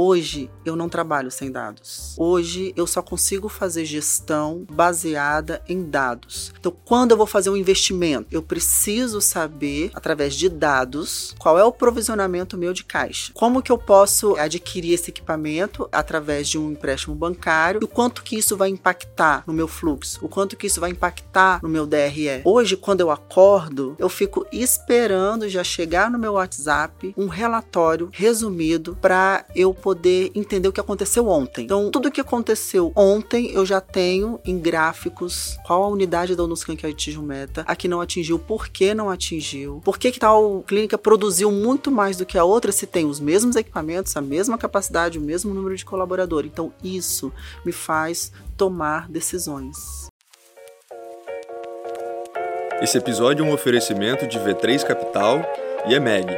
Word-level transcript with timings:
Hoje 0.00 0.48
eu 0.64 0.76
não 0.76 0.88
trabalho 0.88 1.28
sem 1.28 1.50
dados. 1.50 2.14
Hoje 2.16 2.72
eu 2.76 2.86
só 2.86 3.02
consigo 3.02 3.48
fazer 3.48 3.84
gestão 3.84 4.64
baseada 4.70 5.60
em 5.68 5.82
dados. 5.82 6.54
Então, 6.56 6.72
quando 6.84 7.10
eu 7.10 7.16
vou 7.16 7.26
fazer 7.26 7.50
um 7.50 7.56
investimento, 7.56 8.28
eu 8.30 8.40
preciso 8.40 9.20
saber, 9.20 9.90
através 9.92 10.36
de 10.36 10.48
dados, 10.48 11.34
qual 11.36 11.58
é 11.58 11.64
o 11.64 11.72
provisionamento 11.72 12.56
meu 12.56 12.72
de 12.72 12.84
caixa. 12.84 13.32
Como 13.34 13.60
que 13.60 13.72
eu 13.72 13.76
posso 13.76 14.36
adquirir 14.36 14.92
esse 14.92 15.10
equipamento 15.10 15.88
através 15.90 16.48
de 16.48 16.56
um 16.56 16.70
empréstimo 16.70 17.16
bancário 17.16 17.80
e 17.82 17.84
o 17.84 17.88
quanto 17.88 18.22
que 18.22 18.38
isso 18.38 18.56
vai 18.56 18.68
impactar 18.68 19.42
no 19.48 19.52
meu 19.52 19.66
fluxo, 19.66 20.24
o 20.24 20.28
quanto 20.28 20.56
que 20.56 20.68
isso 20.68 20.80
vai 20.80 20.90
impactar 20.90 21.60
no 21.60 21.68
meu 21.68 21.84
DRE. 21.84 22.42
Hoje, 22.44 22.76
quando 22.76 23.00
eu 23.00 23.10
acordo, 23.10 23.96
eu 23.98 24.08
fico 24.08 24.46
esperando 24.52 25.48
já 25.48 25.64
chegar 25.64 26.08
no 26.08 26.20
meu 26.20 26.34
WhatsApp 26.34 27.12
um 27.16 27.26
relatório 27.26 28.10
resumido 28.12 28.96
para 29.00 29.44
eu 29.56 29.74
poder 29.74 29.87
poder 29.88 30.30
entender 30.34 30.68
o 30.68 30.72
que 30.72 30.80
aconteceu 30.80 31.26
ontem. 31.28 31.64
Então, 31.64 31.90
tudo 31.90 32.10
que 32.10 32.20
aconteceu 32.20 32.92
ontem 32.94 33.50
eu 33.52 33.64
já 33.64 33.80
tenho 33.80 34.38
em 34.44 34.58
gráficos 34.58 35.56
qual 35.66 35.82
a 35.82 35.88
unidade 35.88 36.36
da 36.36 36.42
Onuscan 36.42 36.76
que 36.76 36.86
atingiu 36.86 37.22
meta, 37.22 37.64
a 37.66 37.74
que 37.74 37.88
não 37.88 37.98
atingiu, 37.98 38.38
por 38.38 38.68
que 38.68 38.92
não 38.92 39.08
atingiu, 39.08 39.80
por 39.82 39.96
que, 39.96 40.12
que 40.12 40.20
tal 40.20 40.62
clínica 40.66 40.98
produziu 40.98 41.50
muito 41.50 41.90
mais 41.90 42.18
do 42.18 42.26
que 42.26 42.36
a 42.36 42.44
outra 42.44 42.70
se 42.70 42.86
tem 42.86 43.06
os 43.06 43.18
mesmos 43.18 43.56
equipamentos, 43.56 44.14
a 44.14 44.20
mesma 44.20 44.58
capacidade, 44.58 45.18
o 45.18 45.22
mesmo 45.22 45.54
número 45.54 45.74
de 45.74 45.86
colaboradores. 45.86 46.50
Então, 46.52 46.70
isso 46.84 47.32
me 47.64 47.72
faz 47.72 48.30
tomar 48.58 49.08
decisões. 49.08 50.10
Esse 52.82 52.98
episódio 52.98 53.42
é 53.42 53.48
um 53.48 53.54
oferecimento 53.54 54.26
de 54.26 54.38
V3 54.38 54.84
Capital 54.84 55.40
e 55.86 55.94
EMEG, 55.94 56.28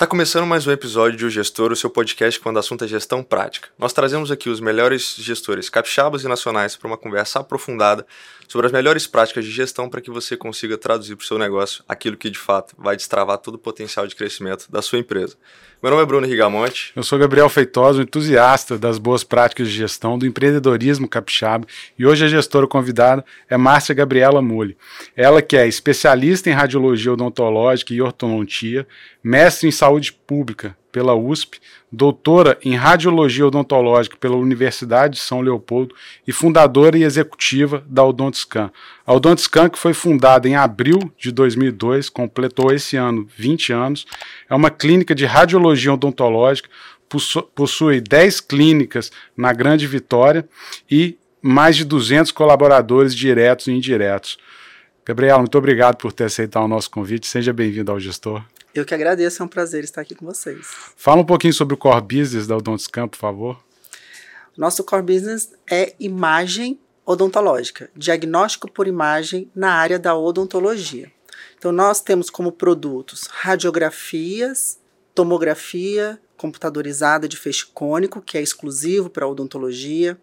Tá 0.00 0.06
começando 0.06 0.46
mais 0.46 0.66
um 0.66 0.72
episódio 0.72 1.18
de 1.18 1.26
O 1.26 1.28
Gestor, 1.28 1.72
o 1.72 1.76
seu 1.76 1.90
podcast 1.90 2.40
quando 2.40 2.56
o 2.56 2.58
assunto 2.58 2.82
é 2.82 2.88
gestão 2.88 3.22
prática. 3.22 3.68
Nós 3.78 3.92
trazemos 3.92 4.30
aqui 4.30 4.48
os 4.48 4.58
melhores 4.58 5.14
gestores 5.18 5.68
capixabas 5.68 6.24
e 6.24 6.26
nacionais 6.26 6.74
para 6.74 6.88
uma 6.88 6.96
conversa 6.96 7.40
aprofundada 7.40 8.06
sobre 8.50 8.66
as 8.66 8.72
melhores 8.72 9.06
práticas 9.06 9.44
de 9.44 9.50
gestão 9.52 9.88
para 9.88 10.00
que 10.00 10.10
você 10.10 10.36
consiga 10.36 10.76
traduzir 10.76 11.14
para 11.14 11.22
o 11.22 11.26
seu 11.26 11.38
negócio 11.38 11.84
aquilo 11.88 12.16
que 12.16 12.28
de 12.28 12.36
fato 12.36 12.74
vai 12.76 12.96
destravar 12.96 13.38
todo 13.38 13.54
o 13.54 13.58
potencial 13.58 14.08
de 14.08 14.16
crescimento 14.16 14.66
da 14.68 14.82
sua 14.82 14.98
empresa. 14.98 15.36
Meu 15.80 15.88
nome 15.92 16.02
é 16.02 16.06
Bruno 16.06 16.26
Rigamonte. 16.26 16.92
Eu 16.96 17.04
sou 17.04 17.16
Gabriel 17.16 17.48
Feitosa, 17.48 18.02
entusiasta 18.02 18.76
das 18.76 18.98
boas 18.98 19.22
práticas 19.22 19.68
de 19.68 19.74
gestão, 19.74 20.18
do 20.18 20.26
empreendedorismo 20.26 21.08
capixaba, 21.08 21.64
e 21.96 22.04
hoje 22.04 22.24
a 22.24 22.28
gestora 22.28 22.66
convidada 22.66 23.24
é 23.48 23.56
Márcia 23.56 23.94
Gabriela 23.94 24.42
Mule. 24.42 24.76
Ela 25.14 25.40
que 25.40 25.56
é 25.56 25.68
especialista 25.68 26.50
em 26.50 26.52
radiologia 26.52 27.12
odontológica 27.12 27.94
e 27.94 28.02
ortodontia, 28.02 28.84
mestre 29.22 29.68
em 29.68 29.70
saúde 29.70 30.12
pública 30.12 30.76
pela 30.90 31.14
USP, 31.14 31.60
doutora 31.90 32.58
em 32.64 32.74
radiologia 32.74 33.46
odontológica 33.46 34.16
pela 34.16 34.36
Universidade 34.36 35.14
de 35.14 35.20
São 35.20 35.40
Leopoldo 35.40 35.94
e 36.26 36.32
fundadora 36.32 36.98
e 36.98 37.02
executiva 37.02 37.84
da 37.86 38.04
Odontscan. 38.04 38.70
A 39.06 39.14
Odontscan, 39.14 39.68
que 39.68 39.78
foi 39.78 39.94
fundada 39.94 40.48
em 40.48 40.56
abril 40.56 41.12
de 41.18 41.32
2002, 41.32 42.08
completou 42.08 42.72
esse 42.72 42.96
ano 42.96 43.26
20 43.36 43.72
anos, 43.72 44.06
é 44.48 44.54
uma 44.54 44.70
clínica 44.70 45.14
de 45.14 45.24
radiologia 45.24 45.92
odontológica, 45.92 46.68
possui 47.54 48.00
10 48.00 48.40
clínicas 48.40 49.10
na 49.36 49.52
Grande 49.52 49.86
Vitória 49.86 50.48
e 50.88 51.18
mais 51.42 51.76
de 51.76 51.84
200 51.84 52.30
colaboradores 52.32 53.14
diretos 53.14 53.66
e 53.66 53.72
indiretos. 53.72 54.38
Gabriel, 55.10 55.38
muito 55.38 55.58
obrigado 55.58 55.96
por 55.96 56.12
ter 56.12 56.22
aceitado 56.22 56.62
o 56.62 56.68
nosso 56.68 56.88
convite. 56.88 57.26
Seja 57.26 57.52
bem-vindo 57.52 57.90
ao 57.90 57.98
Gestor. 57.98 58.44
Eu 58.72 58.84
que 58.84 58.94
agradeço, 58.94 59.42
é 59.42 59.44
um 59.44 59.48
prazer 59.48 59.82
estar 59.82 60.02
aqui 60.02 60.14
com 60.14 60.24
vocês. 60.24 60.64
Fala 60.94 61.20
um 61.20 61.24
pouquinho 61.24 61.52
sobre 61.52 61.74
o 61.74 61.76
core 61.76 62.00
business 62.00 62.46
da 62.46 62.56
Odontscan, 62.56 63.08
por 63.08 63.16
favor. 63.16 63.60
Nosso 64.56 64.84
core 64.84 65.02
business 65.02 65.50
é 65.68 65.96
imagem 65.98 66.78
odontológica, 67.04 67.90
diagnóstico 67.96 68.70
por 68.70 68.86
imagem 68.86 69.50
na 69.52 69.72
área 69.72 69.98
da 69.98 70.14
odontologia. 70.14 71.10
Então, 71.58 71.72
nós 71.72 72.00
temos 72.00 72.30
como 72.30 72.52
produtos 72.52 73.26
radiografias, 73.32 74.78
tomografia 75.12 76.20
computadorizada 76.36 77.26
de 77.26 77.36
feixe 77.36 77.66
cônico, 77.74 78.22
que 78.22 78.38
é 78.38 78.40
exclusivo 78.40 79.10
para 79.10 79.26
odontologia, 79.26 80.16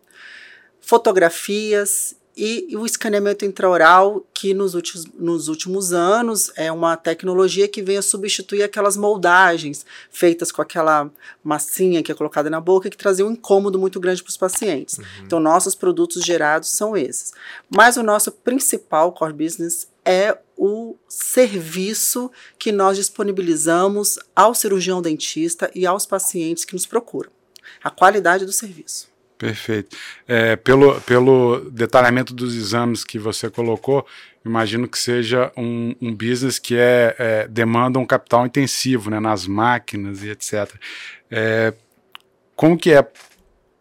fotografias 0.80 2.16
e, 2.38 2.68
e 2.70 2.78
o 2.78 2.86
escaneamento 2.86 3.44
intraoral, 3.44 4.24
que 4.32 4.54
nos 4.54 4.76
últimos, 4.76 5.06
nos 5.18 5.48
últimos 5.48 5.92
anos 5.92 6.52
é 6.56 6.72
uma 6.72 6.96
tecnologia 6.96 7.68
que 7.68 7.82
vem 7.82 7.98
a 7.98 8.02
substituir 8.02 8.62
aquelas 8.62 8.96
moldagens 8.96 9.84
feitas 10.12 10.52
com 10.52 10.62
aquela 10.62 11.10
massinha 11.44 12.04
que 12.04 12.12
é 12.12 12.16
colocada 12.16 12.48
na 12.48 12.62
boca, 12.62 12.92
que 12.92 12.98
trazia 12.98 13.26
um 13.26 13.32
incômodo 13.32 13.80
muito 13.80 14.00
grande 14.00 14.22
para 14.22 14.30
os 14.30 14.38
pacientes. 14.38 15.00
Uhum. 15.00 15.06
Então, 15.26 15.40
nossos 15.40 15.74
produtos 15.74 16.24
gerados 16.24 16.70
são 16.70 16.96
esses. 16.96 17.34
Mas 17.76 17.98
o 17.98 18.04
nosso 18.04 18.32
principal 18.32 19.12
core 19.12 19.34
business 19.34 19.88
é 20.06 20.38
o 20.56 20.96
serviço 21.10 22.32
que 22.60 22.72
nós 22.72 22.98
disponibilizamos 22.98 24.20
ao 24.36 24.54
cirurgião 24.54 25.02
dentista 25.02 25.72
e 25.74 25.88
aos 25.88 26.06
pacientes 26.06 26.64
que 26.64 26.74
nos 26.74 26.86
procuram. 26.86 27.32
A 27.84 27.90
qualidade 27.90 28.46
do 28.46 28.52
serviço. 28.52 29.10
Perfeito. 29.38 29.96
É, 30.28 30.56
pelo, 30.56 31.00
pelo 31.02 31.70
detalhamento 31.70 32.34
dos 32.34 32.56
exames 32.56 33.04
que 33.04 33.20
você 33.20 33.50
colocou, 33.50 34.06
imagino 34.44 34.88
que 34.88 34.98
seja 34.98 35.52
um, 35.56 35.96
um 36.02 36.14
business 36.14 36.58
que 36.58 36.76
é, 36.76 37.16
é, 37.20 37.48
demanda 37.48 38.00
um 38.00 38.06
capital 38.06 38.46
intensivo 38.46 39.10
né, 39.12 39.20
nas 39.20 39.46
máquinas 39.46 40.24
e 40.24 40.30
etc. 40.30 40.74
É, 41.30 41.74
como 42.56 42.78
que 42.78 42.92
é 42.92 43.08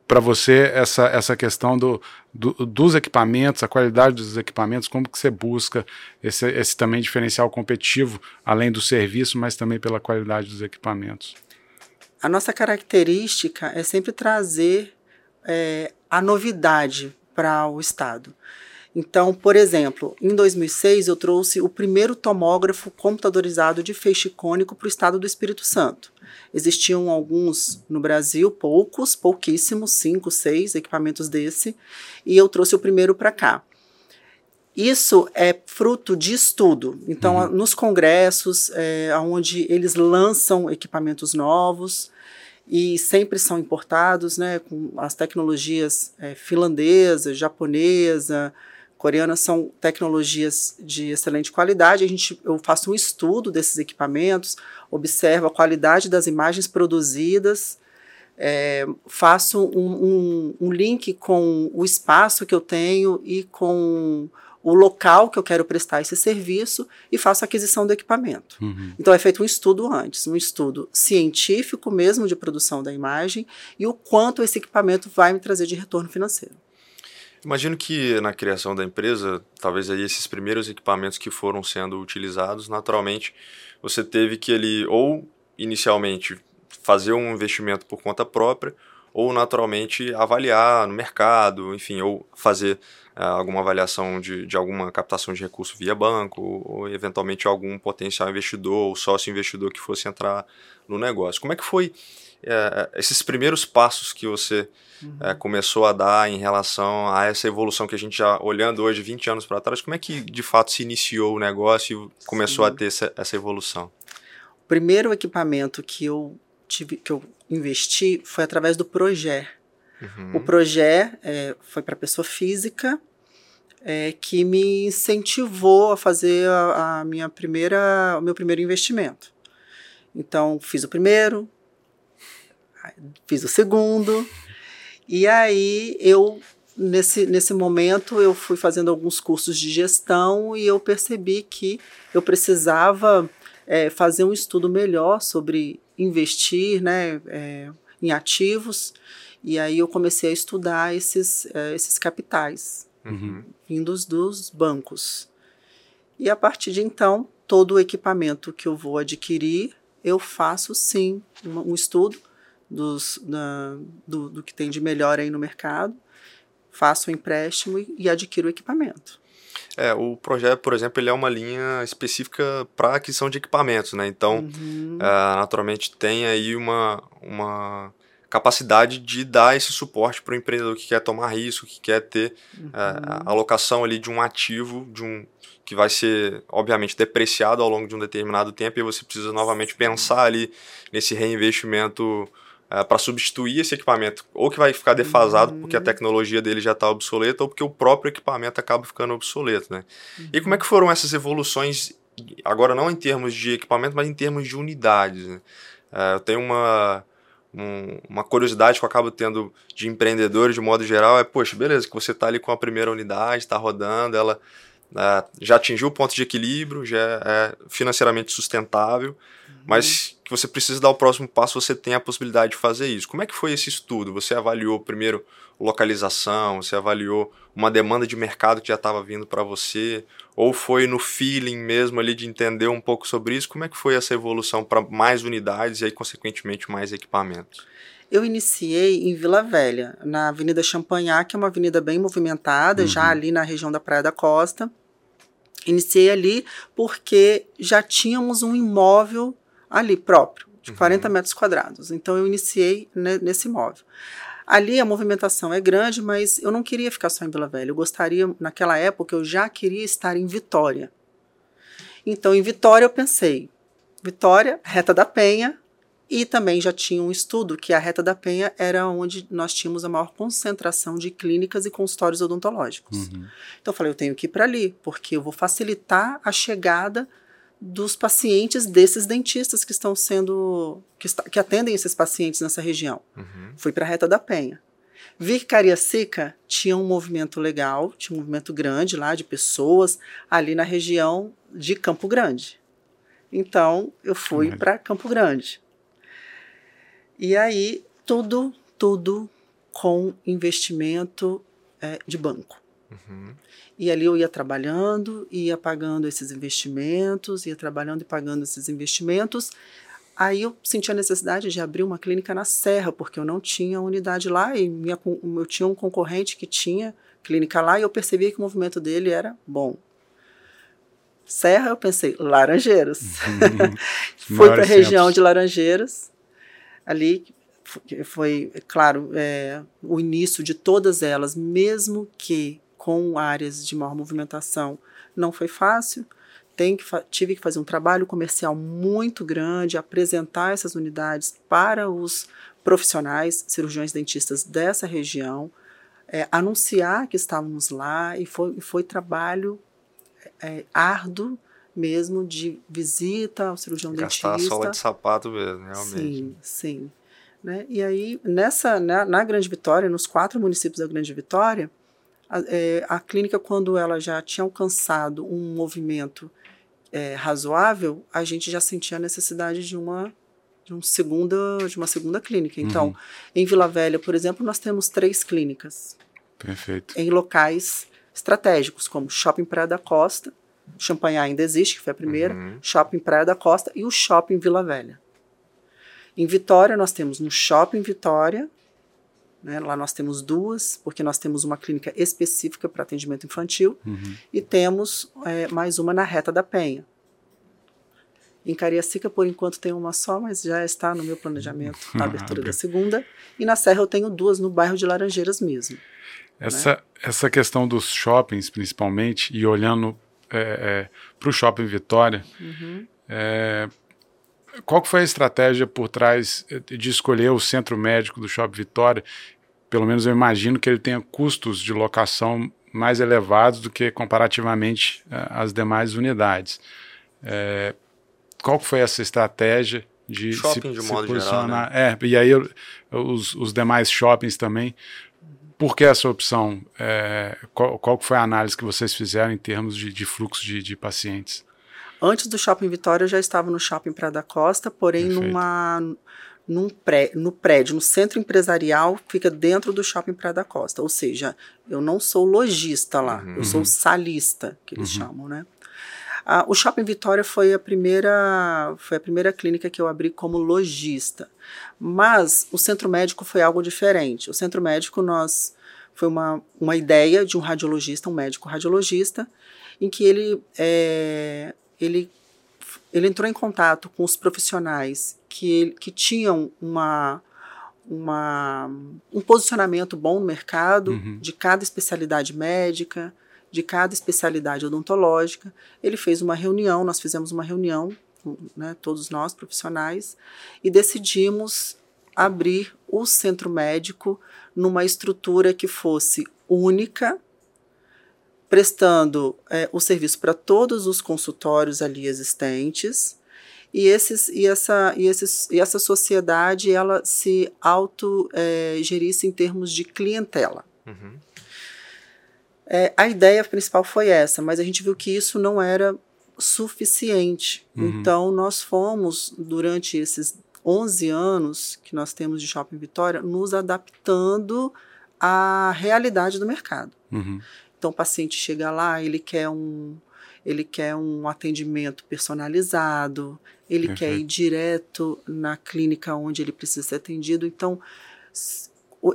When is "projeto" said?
170.16-170.58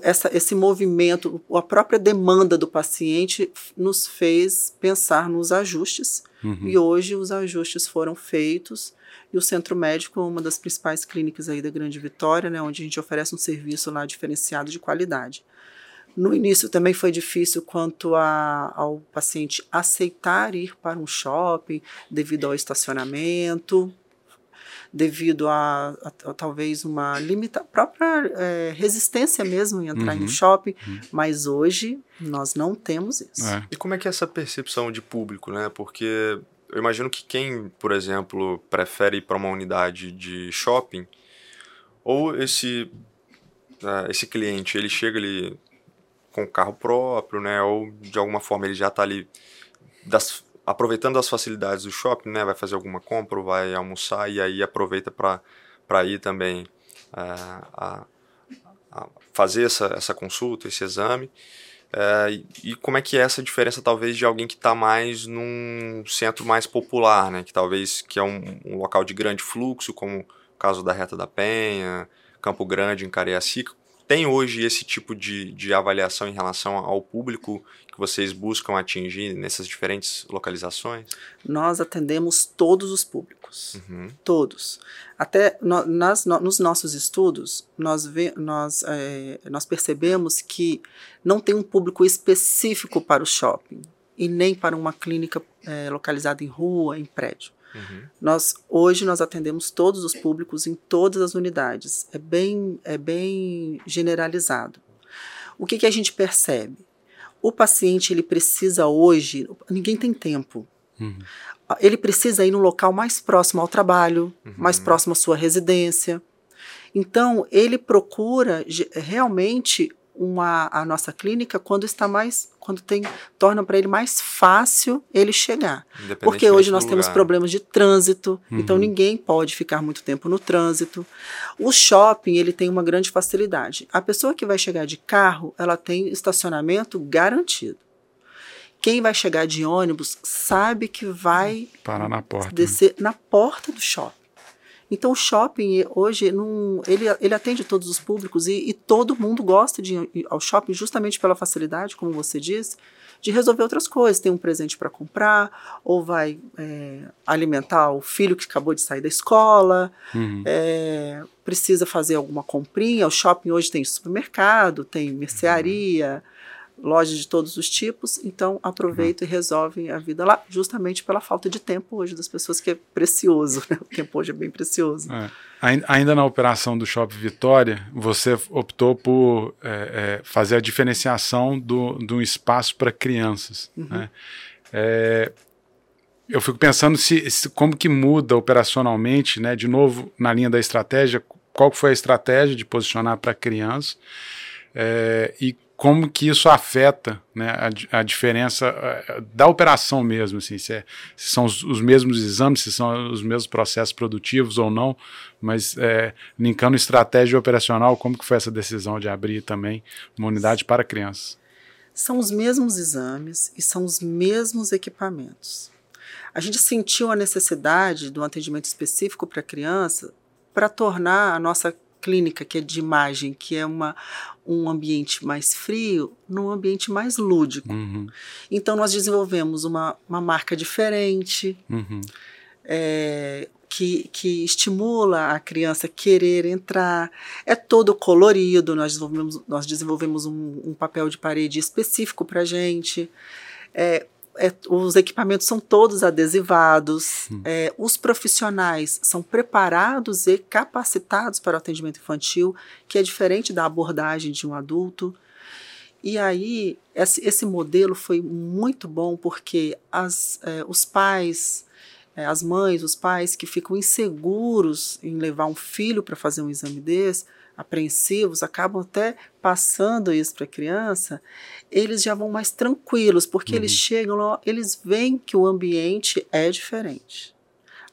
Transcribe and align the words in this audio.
essa, 0.02 0.30
esse 0.36 0.54
movimento, 0.54 1.42
a 1.54 1.62
própria 1.62 1.98
demanda 1.98 2.58
do 2.58 2.68
paciente 2.68 3.50
nos 3.78 4.06
fez 4.06 4.76
pensar 4.78 5.30
nos 5.30 5.54
ajustes. 5.54 6.22
Uhum. 6.44 6.68
E 6.68 6.78
hoje 6.78 7.16
os 7.16 7.32
ajustes 7.32 7.88
foram 7.88 8.14
feitos. 8.14 8.94
E 9.34 9.38
o 9.38 9.42
Centro 9.42 9.74
Médico 9.74 10.20
é 10.20 10.24
uma 10.24 10.42
das 10.42 10.58
principais 10.58 11.06
clínicas 11.06 11.48
aí 11.48 11.62
da 11.62 11.70
Grande 11.70 11.98
Vitória, 11.98 12.50
né, 12.50 12.62
onde 12.62 12.82
a 12.82 12.84
gente 12.84 13.00
oferece 13.00 13.34
um 13.34 13.38
serviço 13.38 13.90
lá 13.90 14.06
diferenciado 14.06 14.70
de 14.70 14.80
qualidade. 14.80 15.46
No 16.16 16.34
início 16.34 16.68
também 16.70 16.94
foi 16.94 17.12
difícil 17.12 17.62
quanto 17.62 18.16
a, 18.16 18.74
ao 18.76 19.00
paciente 19.14 19.64
aceitar 19.72 20.56
ir 20.56 20.76
para 20.78 20.98
um 21.00 21.08
shopping 21.08 21.82
devido 22.10 22.46
ao 22.46 22.54
estacionamento, 22.56 23.94
devido 24.94 25.48
a, 25.48 25.96
a- 26.04 26.30
a 26.32 26.34
talvez 26.34 26.84
uma 26.84 27.18
limita, 27.20 27.64
própria 27.64 28.30
eh, 28.36 28.74
resistência 28.76 29.44
mesmo 29.46 29.82
em 29.82 29.88
entrar 29.88 30.14
em 30.16 30.20
Uhum. 30.20 30.26
um 30.26 30.28
shopping, 30.28 30.76
mas 31.12 31.46
hoje 31.48 31.98
nós 32.20 32.56
não 32.56 32.76
temos 32.76 33.22
isso. 33.22 33.46
É. 33.48 33.66
E 33.72 33.76
como 33.78 33.94
é 33.94 33.98
que 33.98 34.08
é 34.08 34.10
essa 34.10 34.28
percepção 34.28 34.92
de 34.92 35.02
público, 35.02 35.50
né? 35.52 35.70
Porque 35.70 36.40
eu 36.70 36.78
imagino 36.78 37.10
que 37.10 37.24
quem, 37.24 37.70
por 37.80 37.92
exemplo, 37.94 38.60
prefere 38.70 39.18
ir 39.18 39.22
para 39.22 39.38
uma 39.38 39.50
unidade 39.50 40.12
de 40.12 40.52
shopping, 40.52 41.08
ou 42.04 42.36
esse 42.36 42.92
ah, 43.84 44.08
esse 44.10 44.28
cliente, 44.28 44.78
ele 44.78 44.90
chega 44.90 45.18
ali 45.18 45.58
com 46.32 46.48
carro 46.48 46.74
próprio, 46.74 47.42
né? 47.42 47.62
Ou 47.62 47.92
de 48.02 48.18
alguma 48.20 48.40
forma 48.40 48.66
ele 48.66 48.74
já 48.76 48.88
está 48.88 49.04
ali 49.04 49.28
das- 50.06 50.44
aproveitando 50.66 51.20
as 51.20 51.30
facilidades 51.30 51.86
do 51.86 51.92
shopping, 51.92 52.30
né? 52.30 52.46
Vai 52.46 52.56
fazer 52.56 52.76
alguma 52.76 53.00
compra, 53.02 53.40
ou 53.40 53.46
vai 53.46 53.74
almoçar 53.74 54.30
e 54.32 54.42
aí 54.42 54.64
aproveita 54.64 55.12
para 55.12 56.06
ir 56.06 56.20
também 56.20 56.66
ah, 57.14 57.68
a, 57.74 58.06
a 58.92 59.08
fazer 59.34 59.66
essa, 59.66 59.94
essa 59.98 60.14
consulta, 60.14 60.68
esse 60.68 60.84
exame. 60.84 61.32
É, 61.94 62.32
e- 62.32 62.72
e 62.72 62.76
como 62.76 62.98
é 62.98 63.02
que 63.02 63.18
é 63.18 63.22
essa 63.22 63.44
diferença, 63.44 63.82
talvez, 63.82 64.18
de 64.18 64.26
alguém 64.26 64.48
que 64.48 64.56
está 64.56 64.74
mais 64.76 65.26
num 65.28 66.04
centro 66.08 66.46
mais 66.46 66.66
popular, 66.68 67.32
né? 67.32 67.44
Que 67.44 67.54
talvez 67.54 68.02
que 68.02 68.20
é 68.20 68.24
um, 68.24 68.60
um 68.66 68.78
local 68.78 69.04
de 69.04 69.14
grande 69.14 69.44
fluxo, 69.44 69.94
como 69.94 70.20
o 70.22 70.26
caso 70.60 70.84
da 70.84 70.94
Reta 70.94 71.18
da 71.18 71.28
Penha, 71.28 72.08
Campo 72.42 72.66
Grande, 72.66 73.06
em 73.06 73.10
Cariacica. 73.10 73.74
Tem 74.12 74.28
hoje 74.28 74.62
esse 74.66 74.84
tipo 74.84 75.16
de, 75.16 75.54
de 75.54 75.74
avaliação 75.74 76.28
em 76.28 76.34
relação 76.34 76.76
ao 76.76 77.02
público 77.02 77.64
que 77.90 77.98
vocês 77.98 78.34
buscam 78.34 78.78
atingir 78.78 79.34
nessas 79.34 79.66
diferentes 79.66 80.26
localizações? 80.30 81.06
Nós 81.48 81.80
atendemos 81.80 82.44
todos 82.44 82.92
os 82.92 83.06
públicos. 83.06 83.76
Uhum. 83.88 84.10
Todos. 84.22 84.82
Até 85.18 85.58
no- 85.62 85.86
nas- 85.86 86.26
no- 86.26 86.42
nos 86.42 86.60
nossos 86.60 86.94
estudos, 86.94 87.66
nós, 87.78 88.06
ve- 88.06 88.34
nós, 88.36 88.84
eh, 88.86 89.40
nós 89.50 89.64
percebemos 89.64 90.42
que 90.42 90.82
não 91.24 91.40
tem 91.40 91.56
um 91.56 91.64
público 91.64 92.04
específico 92.04 93.00
para 93.00 93.24
o 93.24 93.26
shopping 93.26 93.82
e 94.18 94.28
nem 94.28 94.54
para 94.54 94.76
uma 94.76 94.92
clínica 94.92 95.42
eh, 95.66 95.90
localizada 95.90 96.44
em 96.44 96.48
rua, 96.48 97.00
em 97.00 97.06
prédio. 97.06 97.54
Uhum. 97.74 98.04
Nós 98.20 98.54
hoje 98.70 99.06
nós 99.06 99.22
atendemos 99.22 99.72
todos 99.72 100.04
os 100.04 100.14
públicos 100.14 100.68
em 100.68 100.76
todas 100.76 101.22
as 101.22 101.36
unidades. 101.36 102.08
É 102.12 102.18
bem, 102.18 102.80
é 102.84 102.98
bem 102.98 103.80
generalizado. 103.86 104.80
O 105.58 105.66
que, 105.66 105.78
que 105.78 105.86
a 105.86 105.92
gente 105.92 106.12
percebe? 106.14 106.78
O 107.42 107.52
paciente 107.52 108.14
ele 108.14 108.24
precisa 108.24 108.88
hoje, 108.88 109.48
ninguém 109.70 109.96
tem 109.98 110.14
tempo. 110.14 110.68
Uhum. 111.00 111.18
Ele 111.80 111.98
precisa 111.98 112.46
ir 112.46 112.52
no 112.52 112.60
local 112.60 112.92
mais 112.92 113.20
próximo 113.22 113.62
ao 113.62 113.68
trabalho, 113.68 114.34
mais 114.58 114.78
Uhum. 114.78 114.84
próximo 114.84 115.14
à 115.14 115.16
sua 115.16 115.36
residência. 115.38 116.22
Então, 116.94 117.48
ele 117.50 117.78
procura 117.78 118.66
realmente 118.92 119.90
uma, 120.14 120.70
a 120.72 120.84
nossa 120.86 121.14
clínica 121.14 121.58
quando 121.58 121.86
está 121.86 122.08
mais, 122.08 122.51
quando 122.62 122.80
tem, 122.82 123.04
torna 123.38 123.62
para 123.64 123.78
ele 123.78 123.88
mais 123.88 124.22
fácil 124.22 125.04
ele 125.14 125.34
chegar. 125.34 125.86
Porque 126.22 126.50
hoje 126.50 126.72
nós 126.72 126.86
temos 126.86 127.08
lugar. 127.08 127.14
problemas 127.14 127.52
de 127.52 127.60
trânsito, 127.60 128.40
Uhum. 128.50 128.60
então 128.60 128.78
ninguém 128.78 129.18
pode 129.18 129.56
ficar 129.56 129.82
muito 129.82 130.02
tempo 130.04 130.30
no 130.30 130.40
trânsito. 130.40 131.06
O 131.60 131.72
shopping, 131.72 132.38
ele 132.38 132.54
tem 132.54 132.70
uma 132.70 132.84
grande 132.84 133.10
facilidade. 133.12 133.88
A 133.92 134.02
pessoa 134.02 134.34
que 134.34 134.46
vai 134.46 134.58
chegar 134.58 134.86
de 134.86 134.96
carro, 134.96 135.54
ela 135.58 135.76
tem 135.76 136.08
estacionamento 136.08 137.00
garantido. 137.00 137.78
Quem 138.82 139.02
vai 139.02 139.14
chegar 139.14 139.46
de 139.46 139.66
ônibus 139.66 140.18
sabe 140.24 140.88
que 140.88 141.06
vai 141.06 141.68
Parar 141.84 142.08
na 142.10 142.22
porta. 142.22 142.48
né? 142.48 142.54
descer 142.54 142.96
na 143.00 143.14
porta 143.14 143.72
do 143.72 143.82
shopping. 143.82 144.16
Então 144.92 145.12
o 145.12 145.16
shopping 145.16 145.86
hoje 145.96 146.32
não, 146.32 146.82
ele, 146.86 147.06
ele 147.22 147.34
atende 147.34 147.64
todos 147.64 147.88
os 147.90 147.98
públicos 148.00 148.46
e, 148.48 148.70
e 148.70 148.74
todo 148.74 149.16
mundo 149.16 149.42
gosta 149.42 149.82
de 149.82 149.96
ir 150.14 150.28
ao 150.30 150.40
shopping 150.40 150.74
justamente 150.74 151.18
pela 151.20 151.34
facilidade, 151.34 151.96
como 151.96 152.12
você 152.12 152.40
disse, 152.42 152.76
de 153.22 153.32
resolver 153.32 153.64
outras 153.64 153.88
coisas. 153.88 154.20
Tem 154.20 154.32
um 154.32 154.38
presente 154.38 154.78
para 154.78 154.90
comprar, 154.90 155.80
ou 155.84 156.04
vai 156.04 156.38
é, 156.58 157.04
alimentar 157.26 157.92
o 157.92 158.02
filho 158.02 158.36
que 158.36 158.46
acabou 158.46 158.74
de 158.76 158.82
sair 158.82 159.00
da 159.00 159.08
escola, 159.08 159.92
Uhum. 160.14 160.44
é, 160.46 161.24
precisa 161.46 161.86
fazer 161.86 162.16
alguma 162.16 162.44
comprinha. 162.44 163.08
O 163.08 163.12
shopping 163.12 163.52
hoje 163.52 163.72
tem 163.72 163.84
supermercado, 163.86 164.84
tem 164.84 165.12
mercearia, 165.12 166.22
lojas 166.82 167.18
de 167.18 167.28
todos 167.28 167.58
os 167.58 167.70
tipos, 167.70 168.20
então 168.24 168.60
aproveitam 168.64 169.26
uhum. 169.26 169.32
e 169.32 169.36
resolvem 169.36 169.92
a 169.92 170.00
vida 170.00 170.26
lá, 170.26 170.44
justamente 170.50 171.04
pela 171.04 171.22
falta 171.22 171.50
de 171.50 171.60
tempo 171.60 171.98
hoje 171.98 172.16
das 172.16 172.28
pessoas, 172.28 172.60
que 172.60 172.72
é 172.72 172.78
precioso, 172.94 173.64
né? 173.70 173.78
O 173.80 173.86
tempo 173.86 174.20
hoje 174.20 174.32
é 174.32 174.34
bem 174.34 174.50
precioso. 174.50 175.12
É. 175.12 175.30
Ainda 175.88 176.16
na 176.16 176.26
operação 176.26 176.76
do 176.76 176.86
Shopping 176.88 177.18
Vitória, 177.18 177.88
você 177.94 178.38
optou 178.50 178.96
por 178.96 179.54
é, 179.62 179.70
é, 179.70 180.22
fazer 180.24 180.56
a 180.56 180.60
diferenciação 180.60 181.60
do, 181.60 181.94
do 182.00 182.20
espaço 182.20 182.76
para 182.76 182.92
crianças. 182.92 183.70
Uhum. 183.78 183.88
Né? 183.88 184.10
É, 184.74 185.32
eu 186.28 186.42
fico 186.42 186.58
pensando 186.58 186.98
se, 186.98 187.30
se, 187.30 187.50
como 187.50 187.78
que 187.78 187.88
muda 187.88 188.36
operacionalmente, 188.36 189.40
né? 189.40 189.56
De 189.56 189.68
novo, 189.68 190.12
na 190.18 190.34
linha 190.34 190.50
da 190.50 190.60
estratégia, 190.60 191.22
qual 191.54 191.72
foi 191.72 191.92
a 191.92 191.94
estratégia 191.94 192.56
de 192.56 192.66
posicionar 192.66 193.18
para 193.18 193.34
criança 193.34 193.98
é, 194.74 195.36
e 195.40 195.56
como 195.82 196.08
que 196.08 196.28
isso 196.28 196.48
afeta 196.48 197.20
né, 197.34 197.50
a, 197.50 197.98
a, 198.02 198.04
diferença 198.04 198.70
uh, 198.70 199.22
da 199.34 199.48
operação 199.48 200.04
mesmo, 200.04 200.38
assim, 200.38 200.60
se, 200.60 200.74
é, 200.74 200.86
se 201.18 201.32
são 201.32 201.44
os, 201.44 201.64
os, 201.64 201.82
mesmos 201.82 202.24
exames, 202.24 202.62
se 202.62 202.72
são 202.72 203.12
os 203.12 203.24
mesmos 203.24 203.48
processos 203.48 203.92
produtivos 203.92 204.60
ou 204.60 204.70
não, 204.70 204.96
mas 205.42 205.76
é, 205.80 206.14
linkando 206.38 206.76
estratégia 206.76 207.40
operacional, 207.40 207.98
como 207.98 208.16
que 208.16 208.24
foi 208.24 208.38
essa 208.38 208.52
decisão 208.52 209.00
de 209.00 209.10
abrir 209.10 209.42
também 209.42 209.84
uma 210.16 210.28
unidade 210.28 210.64
para 210.66 210.84
crianças? 210.84 211.36
São 211.96 212.20
os 212.20 212.30
mesmos 212.30 212.78
exames 212.78 213.52
e 213.58 213.62
são 213.64 213.84
os 213.84 214.02
mesmos 214.02 214.72
equipamentos. 214.72 215.72
A 216.32 216.40
gente 216.40 216.60
sentiu 216.60 217.10
a 217.10 217.16
necessidade 217.16 218.12
de 218.12 218.20
um 218.20 218.24
atendimento 218.24 218.66
específico 218.66 219.26
para 219.26 219.42
criança 219.42 220.14
para 220.54 220.70
tornar 220.70 221.34
a 221.34 221.40
nossa 221.40 221.76
clínica, 222.02 222.44
que 222.44 222.58
é 222.58 222.62
de 222.62 222.80
imagem, 222.80 223.34
que 223.34 223.56
é 223.56 223.66
uma, 223.66 223.96
um 224.46 224.70
ambiente 224.70 225.26
mais 225.26 225.54
frio, 225.54 226.14
num 226.28 226.50
ambiente 226.50 226.92
mais 226.92 227.18
lúdico. 227.18 227.72
Uhum. 227.72 228.08
Então, 228.50 228.76
nós 228.76 228.92
desenvolvemos 228.92 229.64
uma, 229.64 229.96
uma 230.10 230.20
marca 230.20 230.56
diferente, 230.56 231.58
uhum. 231.70 232.02
é, 232.66 233.48
que, 233.70 234.10
que 234.12 234.44
estimula 234.44 235.30
a 235.30 235.40
criança 235.40 235.88
a 235.88 235.90
querer 235.90 236.46
entrar. 236.46 237.10
É 237.46 237.56
todo 237.56 237.96
colorido, 237.96 238.76
nós 238.76 238.94
desenvolvemos, 238.94 239.42
nós 239.48 239.66
desenvolvemos 239.66 240.26
um, 240.26 240.62
um 240.66 240.74
papel 240.74 241.08
de 241.08 241.18
parede 241.18 241.58
específico 241.58 242.26
para 242.26 242.42
a 242.42 242.46
gente. 242.46 243.10
É, 243.74 244.06
é, 244.38 244.54
os 244.70 244.96
equipamentos 244.96 245.46
são 245.46 245.60
todos 245.60 246.04
adesivados, 246.04 247.28
hum. 247.32 247.42
é, 247.44 247.74
os 247.78 247.98
profissionais 247.98 249.00
são 249.04 249.22
preparados 249.22 250.28
e 250.28 250.38
capacitados 250.38 251.40
para 251.40 251.56
o 251.56 251.58
atendimento 251.58 252.00
infantil, 252.00 252.56
que 252.88 252.98
é 252.98 253.04
diferente 253.04 253.52
da 253.52 253.66
abordagem 253.66 254.32
de 254.32 254.48
um 254.48 254.54
adulto. 254.54 255.16
E 256.04 256.18
aí, 256.18 256.80
esse, 256.96 257.24
esse 257.26 257.46
modelo 257.46 257.94
foi 257.94 258.22
muito 258.22 258.88
bom 258.88 259.16
porque 259.16 259.78
as, 259.92 260.40
é, 260.42 260.64
os 260.68 260.84
pais, 260.84 261.66
é, 262.16 262.26
as 262.26 262.42
mães, 262.42 262.82
os 262.84 262.96
pais 262.96 263.36
que 263.36 263.46
ficam 263.46 263.78
inseguros 263.78 264.98
em 265.04 265.18
levar 265.18 265.46
um 265.46 265.56
filho 265.56 266.02
para 266.02 266.16
fazer 266.16 266.42
um 266.42 266.50
exame 266.50 266.80
desse, 266.80 267.26
apreensivos, 267.62 268.44
acabam 268.44 268.82
até 268.82 269.16
passando 269.42 270.14
isso 270.14 270.34
para 270.36 270.44
a 270.44 270.48
criança, 270.48 271.22
eles 271.72 272.04
já 272.04 272.14
vão 272.14 272.30
mais 272.30 272.52
tranquilos, 272.52 273.26
porque 273.26 273.54
uhum. 273.54 273.60
eles 273.60 273.72
chegam 273.72 274.16
lá, 274.16 274.42
eles 274.46 274.80
veem 274.84 275.18
que 275.18 275.38
o 275.38 275.46
ambiente 275.46 276.26
é 276.32 276.50
diferente. 276.50 277.34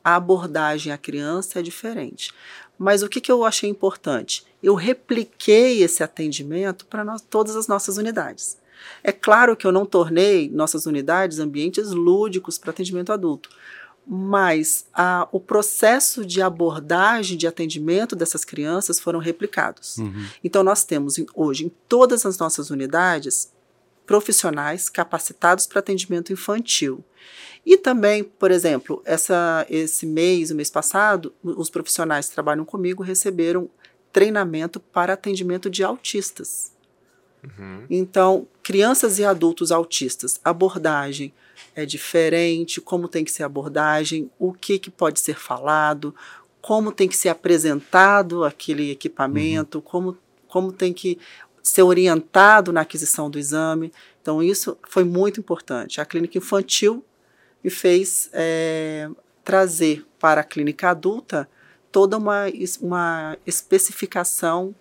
A 0.02 0.16
abordagem 0.16 0.92
à 0.92 0.98
criança 0.98 1.58
é 1.58 1.62
diferente. 1.62 2.32
Mas 2.78 3.02
o 3.02 3.08
que, 3.08 3.20
que 3.20 3.30
eu 3.30 3.44
achei 3.44 3.68
importante? 3.68 4.46
Eu 4.62 4.74
repliquei 4.74 5.82
esse 5.82 6.02
atendimento 6.02 6.86
para 6.86 7.04
todas 7.28 7.56
as 7.56 7.66
nossas 7.66 7.96
unidades. 7.96 8.56
É 9.02 9.10
claro 9.10 9.56
que 9.56 9.66
eu 9.66 9.72
não 9.72 9.84
tornei 9.84 10.48
nossas 10.48 10.86
unidades 10.86 11.40
ambientes 11.40 11.90
lúdicos 11.90 12.56
para 12.56 12.70
atendimento 12.70 13.12
adulto, 13.12 13.50
mas 14.08 14.86
a, 14.94 15.28
o 15.30 15.38
processo 15.38 16.24
de 16.24 16.40
abordagem, 16.40 17.36
de 17.36 17.46
atendimento 17.46 18.16
dessas 18.16 18.42
crianças 18.42 18.98
foram 18.98 19.18
replicados. 19.18 19.98
Uhum. 19.98 20.26
Então, 20.42 20.64
nós 20.64 20.82
temos 20.84 21.16
hoje 21.34 21.66
em 21.66 21.72
todas 21.86 22.24
as 22.24 22.38
nossas 22.38 22.70
unidades 22.70 23.52
profissionais 24.06 24.88
capacitados 24.88 25.66
para 25.66 25.80
atendimento 25.80 26.32
infantil. 26.32 27.04
E 27.66 27.76
também, 27.76 28.24
por 28.24 28.50
exemplo, 28.50 29.02
essa, 29.04 29.66
esse 29.68 30.06
mês, 30.06 30.50
o 30.50 30.54
mês 30.54 30.70
passado, 30.70 31.34
os 31.42 31.68
profissionais 31.68 32.28
que 32.28 32.34
trabalham 32.34 32.64
comigo 32.64 33.02
receberam 33.02 33.68
treinamento 34.10 34.80
para 34.80 35.12
atendimento 35.12 35.68
de 35.68 35.84
autistas. 35.84 36.72
Uhum. 37.42 37.84
Então, 37.88 38.46
crianças 38.62 39.18
e 39.18 39.24
adultos 39.24 39.70
autistas, 39.70 40.40
abordagem, 40.44 41.32
é 41.74 41.86
diferente, 41.86 42.80
como 42.80 43.08
tem 43.08 43.24
que 43.24 43.30
ser 43.30 43.42
a 43.42 43.46
abordagem, 43.46 44.30
o 44.38 44.52
que, 44.52 44.78
que 44.78 44.90
pode 44.90 45.20
ser 45.20 45.36
falado, 45.36 46.14
como 46.60 46.92
tem 46.92 47.08
que 47.08 47.16
ser 47.16 47.28
apresentado 47.28 48.44
aquele 48.44 48.90
equipamento, 48.90 49.78
uhum. 49.78 49.82
como, 49.82 50.18
como 50.48 50.72
tem 50.72 50.92
que 50.92 51.18
ser 51.62 51.82
orientado 51.82 52.72
na 52.72 52.80
aquisição 52.80 53.30
do 53.30 53.38
exame. 53.38 53.92
Então, 54.20 54.42
isso 54.42 54.76
foi 54.88 55.04
muito 55.04 55.38
importante. 55.40 56.00
A 56.00 56.04
clínica 56.04 56.38
infantil 56.38 57.04
me 57.62 57.70
fez 57.70 58.28
é, 58.32 59.08
trazer 59.44 60.06
para 60.18 60.40
a 60.40 60.44
clínica 60.44 60.90
adulta 60.90 61.48
toda 61.90 62.18
uma, 62.18 62.44
uma 62.80 63.36
especificação 63.46 64.74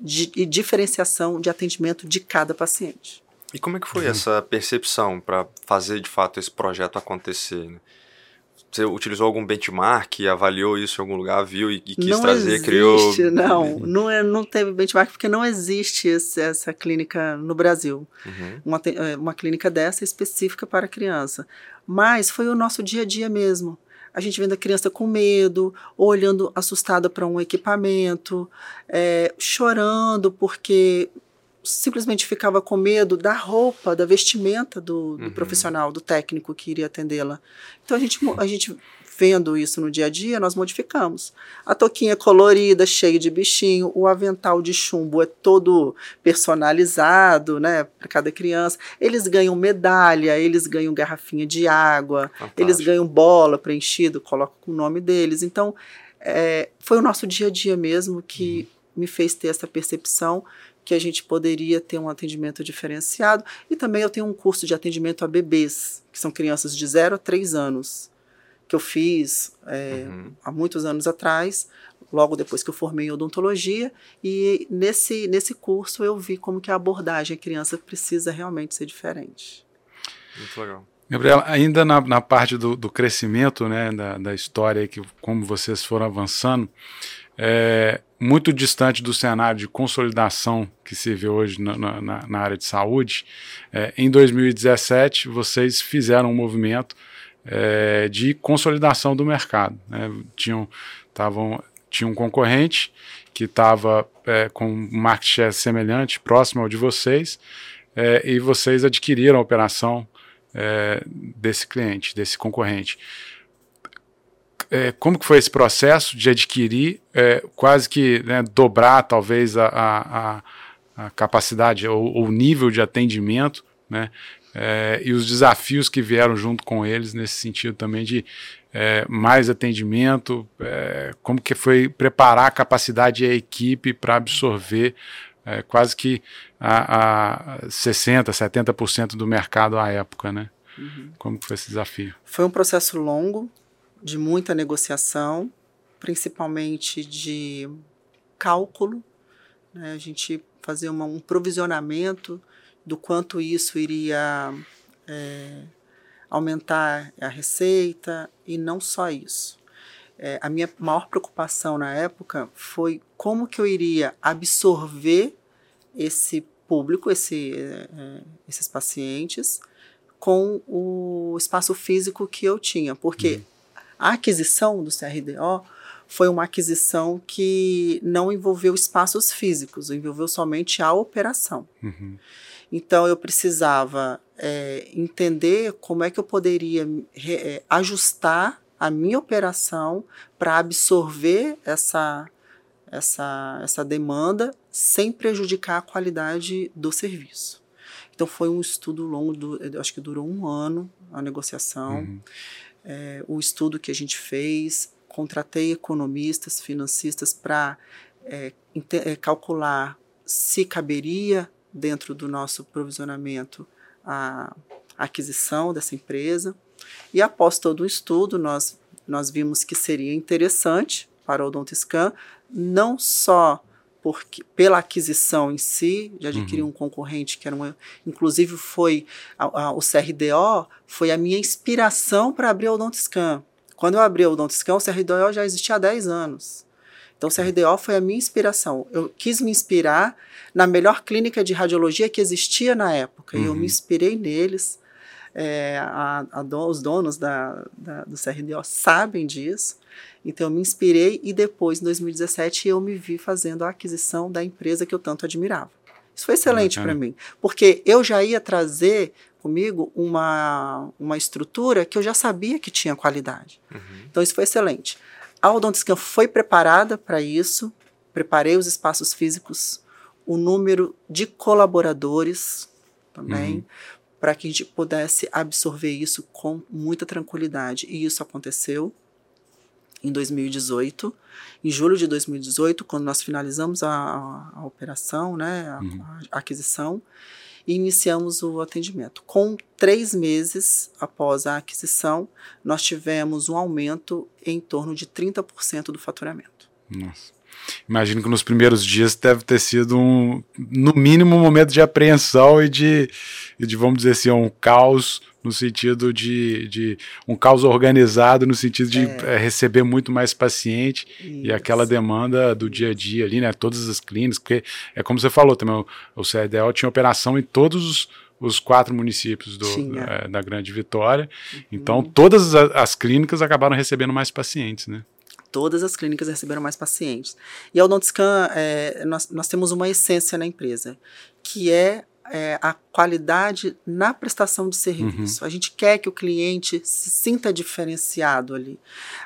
de, 0.00 0.30
e 0.36 0.46
diferenciação 0.46 1.40
de 1.40 1.48
atendimento 1.48 2.06
de 2.06 2.20
cada 2.20 2.54
paciente. 2.54 3.22
E 3.52 3.58
como 3.58 3.76
é 3.76 3.80
que 3.80 3.88
foi 3.88 4.04
uhum. 4.04 4.10
essa 4.10 4.42
percepção 4.42 5.20
para 5.20 5.46
fazer 5.64 6.00
de 6.00 6.08
fato 6.08 6.40
esse 6.40 6.50
projeto 6.50 6.98
acontecer? 6.98 7.70
Né? 7.70 7.78
Você 8.74 8.84
utilizou 8.84 9.24
algum 9.24 9.46
benchmark, 9.46 10.20
avaliou 10.28 10.76
isso 10.76 11.00
em 11.00 11.02
algum 11.02 11.14
lugar, 11.14 11.44
viu 11.44 11.70
e, 11.70 11.76
e 11.86 11.94
quis 11.94 12.06
não 12.06 12.20
trazer, 12.20 12.54
existe, 12.54 12.64
criou? 12.64 13.14
Não, 13.30 13.78
não, 13.78 14.10
é, 14.10 14.20
não 14.24 14.42
teve 14.42 14.72
benchmark 14.72 15.12
porque 15.12 15.28
não 15.28 15.44
existe 15.44 16.08
esse, 16.08 16.40
essa 16.40 16.72
clínica 16.72 17.36
no 17.36 17.54
Brasil. 17.54 18.04
Uhum. 18.26 18.60
Uma, 18.64 18.82
é, 18.84 19.16
uma 19.16 19.32
clínica 19.32 19.70
dessa 19.70 20.02
específica 20.02 20.66
para 20.66 20.88
criança. 20.88 21.46
Mas 21.86 22.30
foi 22.30 22.48
o 22.48 22.54
nosso 22.56 22.82
dia 22.82 23.02
a 23.02 23.04
dia 23.04 23.28
mesmo. 23.28 23.78
A 24.14 24.20
gente 24.20 24.40
vendo 24.40 24.52
a 24.52 24.56
criança 24.56 24.88
com 24.88 25.06
medo, 25.06 25.74
olhando 25.96 26.52
assustada 26.54 27.10
para 27.10 27.26
um 27.26 27.40
equipamento, 27.40 28.48
é, 28.88 29.34
chorando 29.36 30.30
porque 30.30 31.10
simplesmente 31.64 32.26
ficava 32.26 32.60
com 32.60 32.76
medo 32.76 33.16
da 33.16 33.32
roupa, 33.32 33.96
da 33.96 34.04
vestimenta 34.04 34.80
do, 34.80 35.16
do 35.16 35.24
uhum. 35.24 35.30
profissional, 35.30 35.90
do 35.90 36.00
técnico 36.00 36.54
que 36.54 36.70
iria 36.70 36.86
atendê-la. 36.86 37.40
Então 37.84 37.96
a 37.96 38.00
gente, 38.00 38.18
a 38.36 38.46
gente 38.46 38.76
vendo 39.16 39.56
isso 39.56 39.80
no 39.80 39.90
dia 39.90 40.06
a 40.06 40.08
dia, 40.08 40.40
nós 40.40 40.54
modificamos. 40.54 41.32
A 41.64 41.74
toquinha 41.74 42.16
colorida, 42.16 42.84
cheia 42.84 43.18
de 43.18 43.30
bichinho, 43.30 43.92
o 43.94 44.06
avental 44.06 44.60
de 44.60 44.74
chumbo 44.74 45.22
é 45.22 45.26
todo 45.26 45.94
personalizado, 46.22 47.60
né, 47.60 47.84
para 47.84 48.08
cada 48.08 48.32
criança. 48.32 48.78
Eles 49.00 49.26
ganham 49.26 49.54
medalha, 49.54 50.38
eles 50.38 50.66
ganham 50.66 50.92
garrafinha 50.92 51.46
de 51.46 51.68
água, 51.68 52.30
Fantástico. 52.34 52.62
eles 52.62 52.80
ganham 52.80 53.06
bola 53.06 53.58
preenchido, 53.58 54.20
coloca 54.20 54.52
com 54.60 54.72
o 54.72 54.74
nome 54.74 55.00
deles. 55.00 55.42
Então, 55.42 55.74
é, 56.20 56.70
foi 56.80 56.98
o 56.98 57.02
nosso 57.02 57.26
dia 57.26 57.48
a 57.48 57.50
dia 57.50 57.76
mesmo 57.76 58.22
que 58.22 58.60
uhum. 58.96 59.02
me 59.02 59.06
fez 59.06 59.34
ter 59.34 59.48
essa 59.48 59.66
percepção 59.66 60.44
que 60.84 60.94
a 60.94 60.98
gente 60.98 61.22
poderia 61.24 61.80
ter 61.80 61.98
um 61.98 62.08
atendimento 62.08 62.62
diferenciado. 62.62 63.44
E 63.70 63.76
também 63.76 64.02
eu 64.02 64.10
tenho 64.10 64.26
um 64.26 64.34
curso 64.34 64.66
de 64.66 64.74
atendimento 64.74 65.24
a 65.24 65.28
bebês, 65.28 66.02
que 66.12 66.18
são 66.18 66.30
crianças 66.30 66.76
de 66.76 66.86
0 66.86 67.14
a 67.14 67.18
3 67.18 67.54
anos, 67.54 68.10
que 68.74 68.76
eu 68.76 68.80
fiz 68.80 69.56
é, 69.68 70.04
uhum. 70.08 70.32
há 70.44 70.50
muitos 70.50 70.84
anos 70.84 71.06
atrás, 71.06 71.68
logo 72.12 72.34
depois 72.34 72.62
que 72.62 72.70
eu 72.70 72.74
formei 72.74 73.06
em 73.06 73.10
odontologia. 73.12 73.92
E 74.22 74.66
nesse, 74.68 75.28
nesse 75.28 75.54
curso 75.54 76.02
eu 76.02 76.18
vi 76.18 76.36
como 76.36 76.60
que 76.60 76.72
a 76.72 76.74
abordagem 76.74 77.36
à 77.36 77.38
criança 77.38 77.78
precisa 77.78 78.32
realmente 78.32 78.74
ser 78.74 78.86
diferente. 78.86 79.64
Muito 80.36 80.60
legal. 80.60 80.86
Gabriela, 81.08 81.44
ainda 81.46 81.84
na, 81.84 82.00
na 82.00 82.20
parte 82.20 82.56
do, 82.56 82.74
do 82.74 82.90
crescimento 82.90 83.68
né, 83.68 83.92
da, 83.92 84.18
da 84.18 84.34
história, 84.34 84.88
que 84.88 85.00
como 85.20 85.44
vocês 85.44 85.84
foram 85.84 86.06
avançando, 86.06 86.68
é, 87.38 88.00
muito 88.18 88.52
distante 88.52 89.02
do 89.02 89.12
cenário 89.12 89.58
de 89.58 89.68
consolidação 89.68 90.68
que 90.84 90.96
se 90.96 91.14
vê 91.14 91.28
hoje 91.28 91.60
na, 91.60 91.76
na, 92.00 92.26
na 92.26 92.38
área 92.38 92.56
de 92.56 92.64
saúde. 92.64 93.26
É, 93.72 93.92
em 93.96 94.10
2017, 94.10 95.28
vocês 95.28 95.80
fizeram 95.80 96.30
um 96.30 96.34
movimento 96.34 96.96
é, 97.44 98.08
de 98.08 98.34
consolidação 98.34 99.14
do 99.14 99.24
mercado. 99.24 99.78
Né? 99.88 100.10
Tinham, 100.36 100.68
tavam, 101.12 101.62
tinha 101.90 102.08
um 102.08 102.14
concorrente 102.14 102.92
que 103.32 103.44
estava 103.44 104.08
é, 104.26 104.48
com 104.48 104.66
um 104.66 104.88
market 104.90 105.28
share 105.28 105.52
semelhante, 105.52 106.20
próximo 106.20 106.62
ao 106.62 106.68
de 106.68 106.76
vocês, 106.76 107.38
é, 107.96 108.22
e 108.24 108.38
vocês 108.38 108.84
adquiriram 108.84 109.38
a 109.38 109.42
operação 109.42 110.06
é, 110.54 111.02
desse 111.06 111.66
cliente, 111.66 112.14
desse 112.14 112.38
concorrente 112.38 112.98
é, 114.74 114.92
como 114.92 115.18
que 115.18 115.24
foi 115.24 115.38
esse 115.38 115.50
processo 115.50 116.16
de 116.16 116.30
adquirir, 116.30 117.00
é, 117.12 117.40
quase 117.54 117.88
que 117.88 118.22
né, 118.24 118.42
dobrar 118.42 119.02
talvez 119.04 119.56
a, 119.56 119.68
a, 119.68 120.42
a 120.96 121.10
capacidade 121.10 121.86
ou 121.86 122.24
o 122.24 122.30
nível 122.30 122.72
de 122.72 122.80
atendimento, 122.80 123.64
né? 123.88 124.10
É, 124.54 125.02
e 125.04 125.12
os 125.12 125.26
desafios 125.26 125.88
que 125.88 126.00
vieram 126.00 126.36
junto 126.36 126.62
com 126.64 126.86
eles 126.86 127.12
nesse 127.12 127.34
sentido 127.34 127.74
também 127.74 128.04
de 128.04 128.24
é, 128.72 129.04
mais 129.08 129.50
atendimento, 129.50 130.48
é, 130.60 131.12
como 131.22 131.40
que 131.40 131.54
foi 131.54 131.88
preparar 131.88 132.46
a 132.46 132.50
capacidade 132.50 133.26
da 133.26 133.34
equipe 133.34 133.92
para 133.92 134.16
absorver 134.16 134.94
é, 135.44 135.62
quase 135.62 135.94
que 135.96 136.22
a, 136.58 137.56
a 137.56 137.66
60%, 137.66 138.26
70% 138.30 139.16
do 139.16 139.26
mercado 139.26 139.78
à 139.78 139.88
época, 139.88 140.32
né? 140.32 140.50
Uhum. 140.78 141.10
Como 141.18 141.38
foi 141.42 141.54
esse 141.54 141.68
desafio? 141.68 142.14
Foi 142.24 142.44
um 142.44 142.50
processo 142.50 142.98
longo, 142.98 143.50
de 144.02 144.18
muita 144.18 144.54
negociação, 144.54 145.50
principalmente 145.98 147.04
de 147.04 147.68
cálculo, 148.38 149.02
né? 149.72 149.92
a 149.92 149.98
gente 149.98 150.44
fazer 150.60 150.90
uma, 150.90 151.04
um 151.06 151.18
provisionamento 151.18 152.40
do 152.84 152.96
quanto 152.96 153.40
isso 153.40 153.78
iria 153.78 154.52
é, 155.06 155.62
aumentar 156.28 157.12
a 157.20 157.28
receita 157.28 158.28
e 158.46 158.58
não 158.58 158.80
só 158.80 159.10
isso. 159.10 159.58
É, 160.18 160.38
a 160.40 160.48
minha 160.48 160.70
maior 160.78 161.08
preocupação 161.08 161.76
na 161.76 161.92
época 161.92 162.48
foi 162.54 163.00
como 163.16 163.46
que 163.46 163.60
eu 163.60 163.66
iria 163.66 164.14
absorver 164.22 165.34
esse 165.96 166.42
público, 166.68 167.10
esse, 167.10 167.52
é, 167.56 167.88
é 167.96 168.20
esses 168.48 168.68
pacientes, 168.68 169.60
com 170.18 170.60
o 170.66 171.36
espaço 171.36 171.74
físico 171.74 172.26
que 172.26 172.46
eu 172.46 172.58
tinha, 172.58 172.94
porque 172.94 173.36
uhum. 173.36 173.42
a 173.98 174.12
aquisição 174.12 174.82
do 174.82 174.90
CRDO 174.90 175.62
foi 176.06 176.28
uma 176.28 176.44
aquisição 176.44 177.20
que 177.26 178.00
não 178.02 178.32
envolveu 178.32 178.74
espaços 178.74 179.32
físicos, 179.32 179.90
envolveu 179.90 180.28
somente 180.28 180.82
a 180.82 180.92
operação. 180.92 181.68
Uhum. 181.82 182.18
Então 182.76 183.06
eu 183.06 183.16
precisava 183.16 184.20
é, 184.36 184.88
entender 184.92 185.74
como 185.74 186.02
é 186.02 186.10
que 186.10 186.18
eu 186.18 186.24
poderia 186.24 186.84
é, 187.14 187.62
ajustar 187.70 188.60
a 188.80 188.90
minha 188.90 189.16
operação 189.16 190.02
para 190.36 190.58
absorver 190.58 191.56
essa, 191.64 192.28
essa, 192.90 193.60
essa 193.62 193.84
demanda 193.84 194.52
sem 194.72 195.12
prejudicar 195.12 195.78
a 195.78 195.82
qualidade 195.82 196.72
do 196.74 196.90
serviço. 196.90 197.62
Então 198.12 198.26
foi 198.26 198.48
um 198.48 198.60
estudo 198.60 199.04
longo, 199.04 199.36
do, 199.36 199.80
acho 199.80 199.94
que 199.94 200.00
durou 200.00 200.28
um 200.28 200.44
ano 200.44 200.90
a 201.12 201.22
negociação. 201.22 201.98
Uhum. 201.98 202.20
É, 202.84 203.24
o 203.28 203.38
estudo 203.38 203.78
que 203.78 203.92
a 203.92 203.94
gente 203.94 204.18
fez, 204.18 204.92
contratei 205.06 205.70
economistas, 205.70 206.60
financistas 206.60 207.32
para 207.32 207.78
é, 208.24 208.52
é, 208.90 209.14
calcular 209.14 209.96
se 210.26 210.64
caberia 210.64 211.48
dentro 211.74 212.14
do 212.14 212.28
nosso 212.28 212.62
provisionamento 212.62 213.66
a, 214.04 214.54
aquisição 214.96 215.74
dessa 215.74 215.94
empresa. 215.94 216.54
E 217.12 217.20
após 217.20 217.58
todo 217.58 217.80
o 217.80 217.86
estudo, 217.86 218.38
nós, 218.38 218.78
nós 219.08 219.28
vimos 219.28 219.64
que 219.64 219.74
seria 219.74 220.14
interessante 220.14 221.08
para 221.26 221.42
o 221.42 221.48
Odontoscan, 221.48 222.12
não 222.48 222.98
só 222.98 223.62
porque, 224.02 224.44
pela 224.54 224.78
aquisição 224.78 225.50
em 225.50 225.56
si, 225.56 226.12
de 226.20 226.26
adquirir 226.26 226.62
uhum. 226.62 226.68
um 226.68 226.72
concorrente 226.72 227.38
que 227.38 227.48
era 227.48 227.56
uma. 227.56 227.74
Inclusive, 228.06 228.54
foi 228.56 229.06
a, 229.38 229.62
a, 229.62 229.72
o 229.72 229.78
CRDO 229.78 230.68
foi 230.86 231.10
a 231.10 231.16
minha 231.16 231.38
inspiração 231.38 232.30
para 232.30 232.50
abrir 232.50 232.68
o 232.68 232.74
Odontoscan. 232.74 233.42
Quando 233.74 233.94
eu 233.94 234.00
abri 234.00 234.26
o 234.26 234.32
Odontoscan, 234.32 234.74
o 234.74 234.80
CRDO 234.80 235.32
já 235.32 235.44
existia 235.44 235.76
há 235.76 235.78
10 235.78 236.06
anos. 236.06 236.66
Então, 237.16 237.28
o 237.28 237.32
CRDO 237.32 237.78
foi 237.78 237.96
a 237.96 238.00
minha 238.00 238.18
inspiração. 238.18 238.86
Eu 238.90 239.08
quis 239.16 239.40
me 239.40 239.50
inspirar 239.50 240.16
na 240.54 240.66
melhor 240.66 241.02
clínica 241.02 241.42
de 241.42 241.52
radiologia 241.52 242.08
que 242.08 242.20
existia 242.20 242.74
na 242.74 242.92
época. 242.92 243.36
Uhum. 243.36 243.42
E 243.42 243.46
eu 243.46 243.52
me 243.54 243.60
uhum. 243.60 243.66
inspirei 243.66 244.16
neles. 244.16 244.78
É, 245.34 245.78
a, 245.78 246.24
a 246.30 246.42
do, 246.42 246.68
os 246.68 246.80
donos 246.80 247.16
da, 247.16 247.64
da, 247.76 248.04
do 248.04 248.16
CRDO 248.16 248.62
sabem 248.62 249.26
disso. 249.26 249.78
Então, 250.24 250.46
eu 250.46 250.50
me 250.50 250.60
inspirei 250.60 251.20
e 251.22 251.32
depois, 251.32 251.80
em 251.80 251.84
2017, 251.84 252.68
eu 252.68 252.80
me 252.80 252.94
vi 252.94 253.18
fazendo 253.18 253.64
a 253.64 253.70
aquisição 253.70 254.30
da 254.30 254.44
empresa 254.44 254.86
que 254.86 254.94
eu 254.94 254.98
tanto 254.98 255.26
admirava. 255.26 255.70
Isso 256.14 256.26
foi 256.26 256.34
excelente 256.34 256.80
para 256.80 256.94
mim, 256.94 257.14
porque 257.40 257.82
eu 257.84 258.04
já 258.04 258.22
ia 258.22 258.40
trazer 258.40 259.12
comigo 259.42 259.92
uma, 259.94 260.88
uma 260.98 261.16
estrutura 261.16 261.84
que 261.84 261.98
eu 261.98 262.02
já 262.02 262.14
sabia 262.14 262.58
que 262.58 262.70
tinha 262.70 262.94
qualidade. 262.94 263.60
Uhum. 263.70 263.80
Então, 264.08 264.22
isso 264.22 264.34
foi 264.34 264.44
excelente. 264.44 264.96
A 265.44 265.52
Odontoscan 265.52 265.94
foi 265.94 266.26
preparada 266.26 266.96
para 266.96 267.20
isso, 267.20 267.70
preparei 268.14 268.56
os 268.56 268.66
espaços 268.66 269.12
físicos, 269.12 269.84
o 270.24 270.38
número 270.38 270.96
de 271.06 271.26
colaboradores 271.26 272.66
também, 273.12 273.56
uhum. 273.56 273.64
para 274.18 274.34
que 274.34 274.46
a 274.46 274.50
gente 274.50 274.64
pudesse 274.64 275.28
absorver 275.30 275.90
isso 275.90 276.22
com 276.32 276.62
muita 276.70 277.04
tranquilidade. 277.04 277.86
E 277.90 278.06
isso 278.06 278.22
aconteceu 278.22 278.90
em 280.02 280.10
2018. 280.10 281.14
Em 281.62 281.70
julho 281.70 281.98
de 281.98 282.06
2018, 282.06 282.82
quando 282.82 283.04
nós 283.04 283.20
finalizamos 283.20 283.82
a, 283.82 283.90
a, 283.90 284.50
a 284.54 284.64
operação, 284.64 285.36
né, 285.36 285.68
a, 285.68 285.78
uhum. 285.78 286.04
a 286.32 286.38
aquisição, 286.38 287.02
e 287.66 287.74
iniciamos 287.74 288.42
o 288.42 288.60
atendimento. 288.60 289.22
Com 289.26 289.56
três 289.76 290.14
meses 290.14 290.90
após 291.00 291.46
a 291.46 291.56
aquisição, 291.56 292.28
nós 292.64 292.82
tivemos 292.82 293.48
um 293.48 293.56
aumento 293.56 294.28
em 294.44 294.60
torno 294.60 294.94
de 294.94 295.06
30% 295.06 295.84
do 295.86 295.98
faturamento. 295.98 296.68
Nossa. 296.90 297.32
Imagino 297.88 298.22
que 298.22 298.28
nos 298.28 298.42
primeiros 298.42 298.84
dias 298.84 299.14
deve 299.14 299.42
ter 299.42 299.58
sido 299.58 299.98
um, 299.98 300.42
no 300.58 300.94
mínimo, 300.94 301.36
um 301.36 301.40
momento 301.40 301.72
de 301.72 301.80
apreensão 301.80 302.62
e 302.62 302.68
de, 302.68 303.10
de 303.58 303.76
vamos 303.76 303.98
dizer 303.98 304.10
assim, 304.10 304.30
um 304.30 304.50
caos 304.60 305.22
no 305.44 305.52
sentido 305.52 306.12
de, 306.12 306.66
de 306.68 306.98
um 307.28 307.36
caos 307.36 307.62
organizado, 307.62 308.46
no 308.46 308.54
sentido 308.54 308.88
de 308.88 309.00
é. 309.00 309.18
Eh, 309.34 309.36
receber 309.36 309.82
muito 309.82 310.10
mais 310.10 310.32
paciente 310.32 311.06
Isso. 311.20 311.46
e 311.46 311.52
aquela 311.52 311.84
demanda 311.84 312.54
do 312.54 312.70
dia 312.70 312.90
a 312.90 312.94
dia 312.94 313.26
ali, 313.26 313.40
né? 313.40 313.52
Todas 313.52 313.88
as 313.88 314.00
clínicas, 314.00 314.38
porque 314.38 314.64
é 314.96 315.02
como 315.02 315.20
você 315.20 315.28
falou 315.28 315.54
também, 315.54 315.74
o, 315.74 315.86
o 316.16 316.72
tinha 316.72 316.88
operação 316.88 317.38
em 317.38 317.42
todos 317.42 317.84
os, 317.84 318.08
os 318.40 318.58
quatro 318.58 318.94
municípios 318.94 319.58
do, 319.58 319.98
é, 319.98 320.26
da 320.28 320.40
Grande 320.40 320.72
Vitória. 320.72 321.28
Uhum. 321.52 321.62
Então, 321.70 322.02
todas 322.02 322.54
as, 322.54 322.70
as, 322.72 322.94
clínicas 322.94 323.42
acabaram 323.42 323.76
recebendo 323.76 324.12
mais 324.12 324.30
pacientes, 324.30 324.86
né? 324.86 325.04
Todas 325.52 325.84
as 325.84 325.94
clínicas 325.94 326.26
receberam 326.26 326.60
mais 326.60 326.74
pacientes. 326.74 327.36
E 327.72 327.78
a 327.78 327.84
Odontscan, 327.84 328.48
é, 328.54 329.04
nós, 329.04 329.28
nós 329.30 329.46
temos 329.46 329.70
uma 329.70 329.88
essência 329.88 330.36
na 330.36 330.46
empresa, 330.46 330.98
que 331.44 331.70
é 331.70 332.04
é, 332.30 332.58
a 332.62 332.72
qualidade 332.72 333.76
na 333.86 334.14
prestação 334.14 334.68
de 334.68 334.76
serviço. 334.76 335.42
Uhum. 335.42 335.46
A 335.46 335.50
gente 335.50 335.72
quer 335.72 335.98
que 335.98 336.08
o 336.08 336.12
cliente 336.12 336.80
se 336.84 337.10
sinta 337.10 337.52
diferenciado 337.52 338.54
ali. 338.54 338.78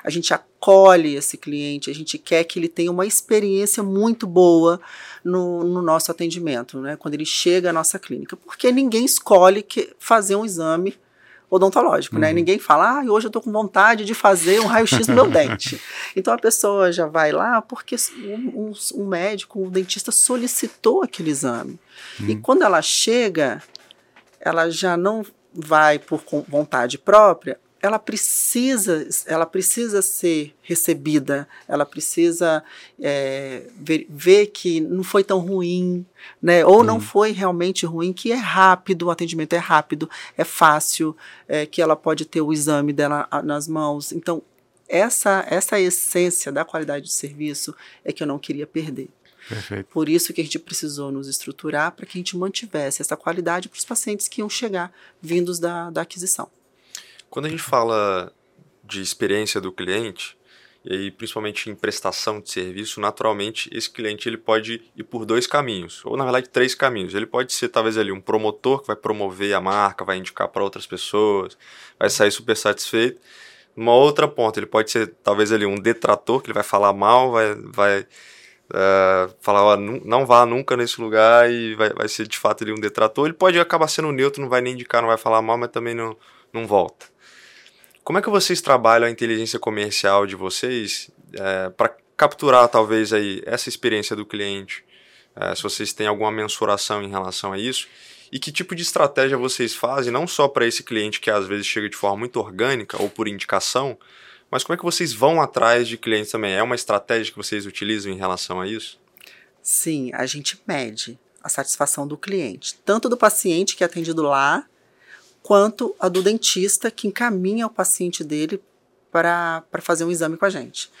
A 0.03 0.09
gente 0.09 0.33
acolhe 0.33 1.15
esse 1.15 1.37
cliente, 1.37 1.89
a 1.89 1.95
gente 1.95 2.17
quer 2.17 2.43
que 2.43 2.59
ele 2.59 2.67
tenha 2.67 2.91
uma 2.91 3.05
experiência 3.05 3.81
muito 3.81 4.27
boa 4.27 4.79
no, 5.23 5.63
no 5.63 5.81
nosso 5.81 6.11
atendimento, 6.11 6.79
né? 6.79 6.95
quando 6.95 7.13
ele 7.13 7.25
chega 7.25 7.69
à 7.69 7.73
nossa 7.73 7.97
clínica. 7.97 8.35
Porque 8.35 8.71
ninguém 8.71 9.05
escolhe 9.05 9.61
que, 9.61 9.93
fazer 9.97 10.35
um 10.35 10.45
exame 10.45 10.97
odontológico, 11.49 12.17
né? 12.17 12.27
uhum. 12.27 12.33
né? 12.33 12.39
Ninguém 12.39 12.59
fala, 12.59 12.99
ah, 12.99 13.03
hoje 13.11 13.27
eu 13.27 13.31
tô 13.31 13.41
com 13.41 13.51
vontade 13.51 14.05
de 14.05 14.13
fazer 14.13 14.59
um 14.59 14.65
raio-x 14.65 15.07
no 15.07 15.15
meu 15.15 15.27
dente. 15.31 15.81
Então 16.15 16.33
a 16.33 16.37
pessoa 16.37 16.91
já 16.91 17.07
vai 17.07 17.31
lá 17.31 17.61
porque 17.61 17.95
um, 18.23 18.69
um, 18.69 18.73
um 18.95 19.07
médico, 19.07 19.61
um 19.61 19.69
dentista 19.69 20.11
solicitou 20.11 21.03
aquele 21.03 21.31
exame. 21.31 21.79
Uhum. 22.19 22.29
E 22.29 22.35
quando 22.35 22.63
ela 22.63 22.81
chega, 22.81 23.63
ela 24.39 24.69
já 24.69 24.95
não 24.95 25.25
vai 25.53 25.97
por 25.97 26.21
vontade 26.47 26.97
própria, 26.97 27.59
ela 27.81 27.97
precisa, 27.97 29.07
ela 29.25 29.45
precisa 29.45 30.01
ser 30.01 30.53
recebida, 30.61 31.47
ela 31.67 31.85
precisa 31.85 32.63
é, 32.99 33.63
ver, 33.75 34.05
ver, 34.09 34.47
que 34.47 34.81
não 34.81 35.03
foi 35.03 35.23
tão 35.23 35.39
ruim, 35.39 36.05
né? 36.41 36.65
Ou 36.65 36.83
não 36.83 36.99
foi 36.99 37.31
realmente 37.31 37.85
ruim, 37.85 38.11
que 38.11 38.31
é 38.31 38.35
rápido, 38.35 39.03
o 39.03 39.11
atendimento 39.11 39.53
é 39.53 39.57
rápido, 39.57 40.09
é 40.37 40.43
fácil, 40.43 41.15
é, 41.47 41.65
que 41.65 41.81
ela 41.81 41.95
pode 41.95 42.25
ter 42.25 42.41
o 42.41 42.51
exame 42.51 42.91
dela 42.91 43.27
nas 43.43 43.67
mãos. 43.67 44.11
Então, 44.11 44.41
essa, 44.87 45.45
essa 45.47 45.79
essência 45.79 46.51
da 46.51 46.65
qualidade 46.65 47.05
de 47.05 47.13
serviço 47.13 47.73
é 48.03 48.11
que 48.11 48.21
eu 48.21 48.27
não 48.27 48.39
queria 48.39 48.67
perder. 48.67 49.07
Perfeito. 49.47 49.87
Por 49.87 50.09
isso 50.09 50.33
que 50.33 50.41
a 50.41 50.43
gente 50.43 50.59
precisou 50.59 51.11
nos 51.11 51.27
estruturar 51.27 51.93
para 51.93 52.05
que 52.05 52.17
a 52.17 52.19
gente 52.19 52.37
mantivesse 52.37 53.01
essa 53.01 53.15
qualidade 53.15 53.69
para 53.69 53.77
os 53.77 53.85
pacientes 53.85 54.27
que 54.27 54.41
iam 54.41 54.49
chegar 54.49 54.91
vindos 55.21 55.59
da, 55.59 55.89
da 55.89 56.01
aquisição. 56.01 56.49
Quando 57.29 57.45
a 57.45 57.49
gente 57.49 57.61
fala 57.61 58.33
de 58.83 59.01
experiência 59.01 59.61
do 59.61 59.71
cliente, 59.71 60.37
e 60.83 60.93
aí 60.93 61.11
principalmente 61.11 61.69
em 61.69 61.75
prestação 61.75 62.39
de 62.39 62.49
serviço, 62.49 62.99
naturalmente 62.99 63.69
esse 63.71 63.89
cliente 63.89 64.27
ele 64.27 64.37
pode 64.37 64.81
ir 64.95 65.03
por 65.03 65.25
dois 65.25 65.45
caminhos, 65.45 66.03
ou 66.05 66.17
na 66.17 66.23
verdade 66.23 66.49
três 66.49 66.73
caminhos. 66.73 67.13
Ele 67.13 67.25
pode 67.25 67.53
ser 67.53 67.69
talvez 67.69 67.97
ali 67.97 68.11
um 68.11 68.21
promotor 68.21 68.81
que 68.81 68.87
vai 68.87 68.95
promover 68.95 69.53
a 69.53 69.61
marca, 69.61 70.05
vai 70.05 70.17
indicar 70.17 70.47
para 70.47 70.63
outras 70.63 70.87
pessoas, 70.87 71.57
vai 71.99 72.09
sair 72.09 72.31
super 72.31 72.55
satisfeito. 72.55 73.21
Uma 73.75 73.93
outra 73.93 74.27
ponta, 74.27 74.59
ele 74.59 74.65
pode 74.65 74.89
ser 74.91 75.13
talvez 75.23 75.51
ali 75.51 75.65
um 75.65 75.75
detrator 75.75 76.41
que 76.41 76.47
ele 76.47 76.53
vai 76.53 76.63
falar 76.63 76.91
mal, 76.93 77.31
vai, 77.31 77.55
vai 77.55 78.07
é, 78.73 79.29
falar, 79.39 79.77
não, 79.77 80.01
não 80.03 80.25
vá 80.25 80.45
nunca 80.45 80.75
nesse 80.75 80.99
lugar 81.01 81.49
e 81.51 81.75
vai, 81.75 81.89
vai 81.91 82.07
ser 82.07 82.27
de 82.27 82.37
fato 82.37 82.63
ele 82.63 82.71
um 82.73 82.79
detrator. 82.79 83.25
Ele 83.25 83.33
pode 83.33 83.59
acabar 83.59 83.87
sendo 83.87 84.11
neutro, 84.11 84.41
não 84.41 84.49
vai 84.49 84.61
nem 84.61 84.73
indicar, 84.73 85.01
não 85.01 85.09
vai 85.09 85.17
falar 85.17 85.41
mal, 85.41 85.57
mas 85.57 85.69
também 85.69 85.93
não, 85.93 86.15
não 86.53 86.67
volta. 86.67 87.07
Como 88.03 88.17
é 88.17 88.21
que 88.21 88.29
vocês 88.29 88.61
trabalham 88.61 89.07
a 89.07 89.11
inteligência 89.11 89.59
comercial 89.59 90.25
de 90.25 90.35
vocês 90.35 91.09
é, 91.33 91.69
para 91.69 91.95
capturar 92.17 92.67
talvez 92.67 93.13
aí 93.13 93.41
essa 93.45 93.69
experiência 93.69 94.15
do 94.15 94.25
cliente? 94.25 94.83
É, 95.35 95.53
se 95.55 95.63
vocês 95.63 95.93
têm 95.93 96.07
alguma 96.07 96.31
mensuração 96.31 97.03
em 97.03 97.09
relação 97.09 97.53
a 97.53 97.57
isso 97.57 97.87
e 98.31 98.39
que 98.39 98.51
tipo 98.51 98.75
de 98.75 98.81
estratégia 98.81 99.37
vocês 99.37 99.73
fazem, 99.73 100.11
não 100.11 100.27
só 100.27 100.47
para 100.47 100.65
esse 100.65 100.83
cliente 100.83 101.19
que 101.19 101.31
às 101.31 101.47
vezes 101.47 101.65
chega 101.65 101.89
de 101.89 101.95
forma 101.95 102.17
muito 102.17 102.39
orgânica 102.39 103.01
ou 103.01 103.09
por 103.09 103.27
indicação, 103.27 103.97
mas 104.51 104.63
como 104.63 104.73
é 104.73 104.77
que 104.77 104.83
vocês 104.83 105.13
vão 105.13 105.41
atrás 105.41 105.87
de 105.87 105.97
clientes 105.97 106.31
também? 106.31 106.53
É 106.53 106.63
uma 106.63 106.75
estratégia 106.75 107.31
que 107.31 107.37
vocês 107.37 107.65
utilizam 107.65 108.11
em 108.11 108.17
relação 108.17 108.59
a 108.59 108.67
isso? 108.67 108.99
Sim, 109.61 110.11
a 110.13 110.25
gente 110.25 110.59
mede 110.67 111.19
a 111.43 111.49
satisfação 111.49 112.07
do 112.07 112.17
cliente, 112.17 112.75
tanto 112.83 113.07
do 113.07 113.17
paciente 113.17 113.75
que 113.75 113.83
é 113.83 113.85
atendido 113.85 114.23
lá, 114.23 114.65
quanto 115.49 115.95
a 115.99 116.07
do 116.07 116.21
dentista 116.21 116.91
que 116.91 117.07
encaminha 117.07 117.65
o 117.65 117.71
paciente 117.71 118.23
dele 118.23 118.61
para 119.11 119.63
fazer 119.79 120.03
um 120.05 120.11
exame 120.11 120.37
com 120.37 120.45
a 120.45 120.49
gente. 120.51 120.91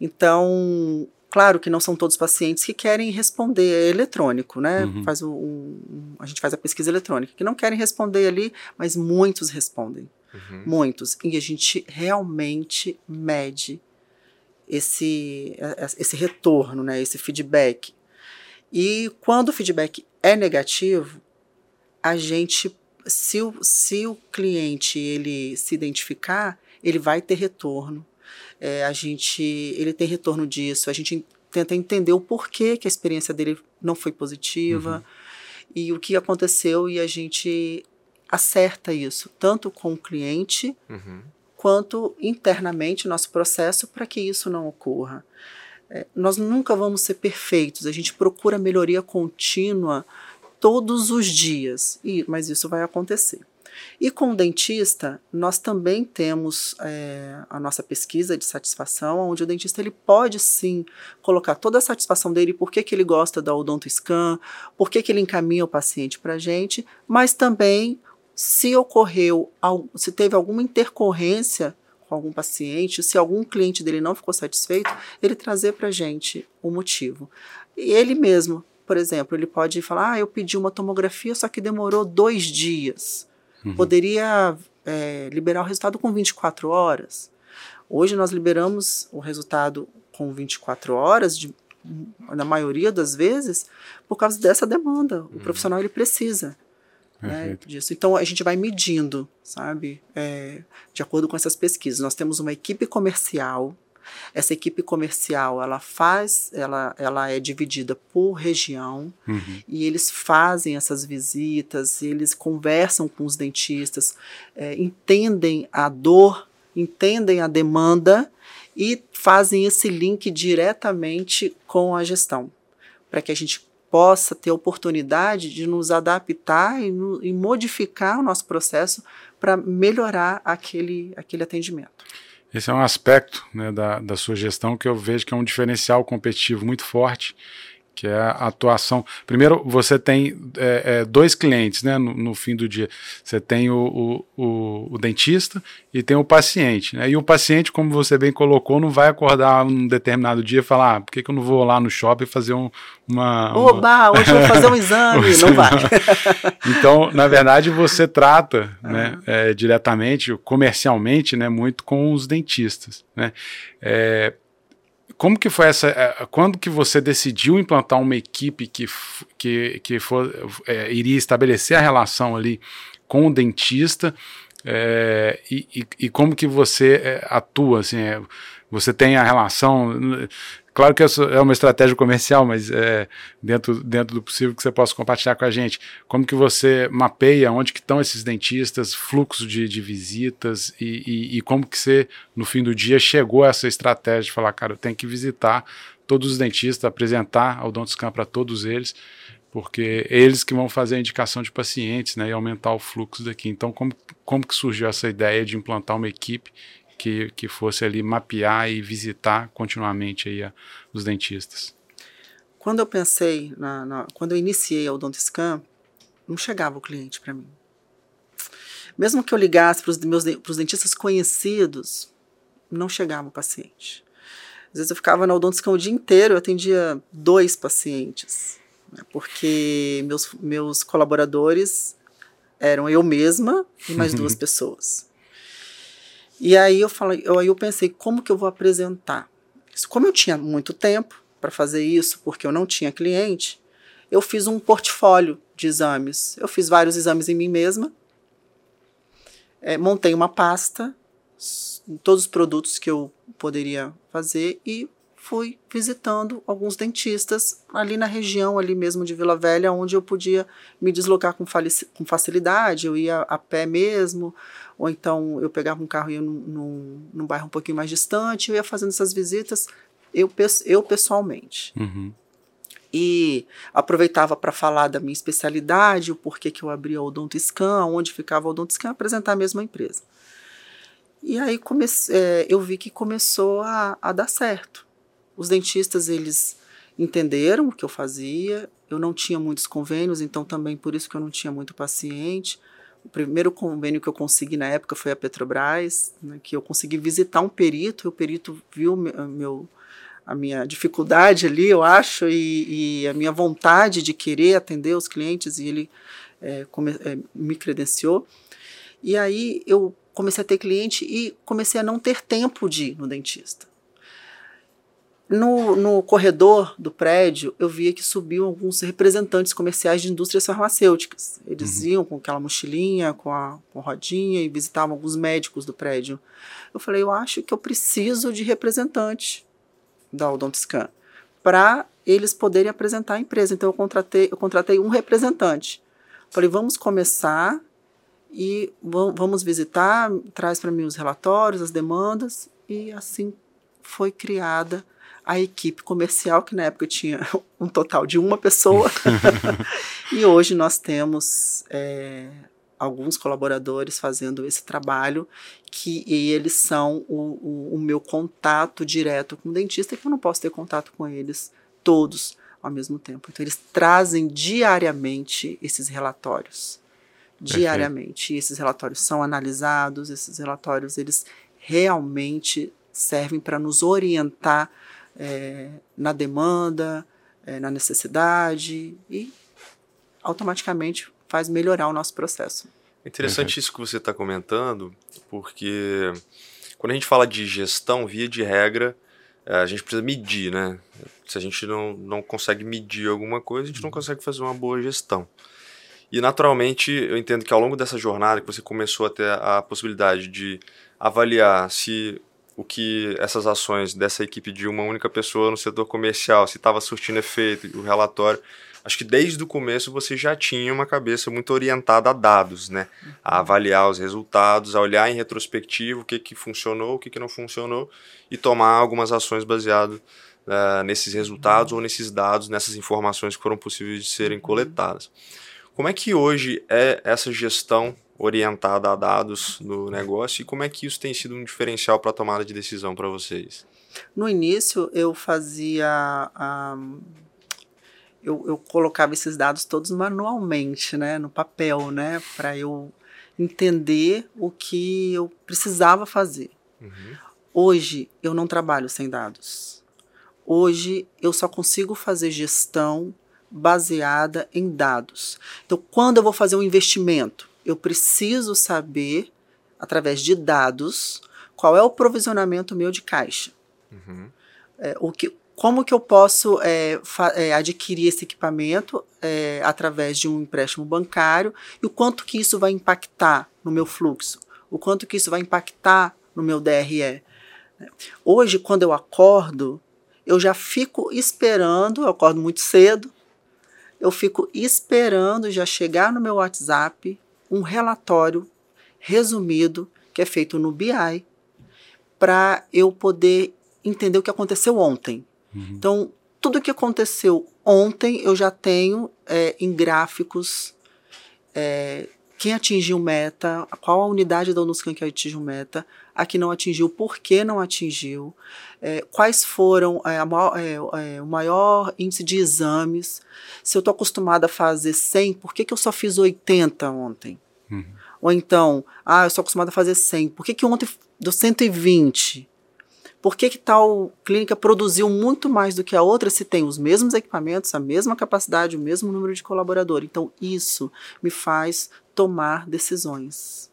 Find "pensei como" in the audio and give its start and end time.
237.54-238.20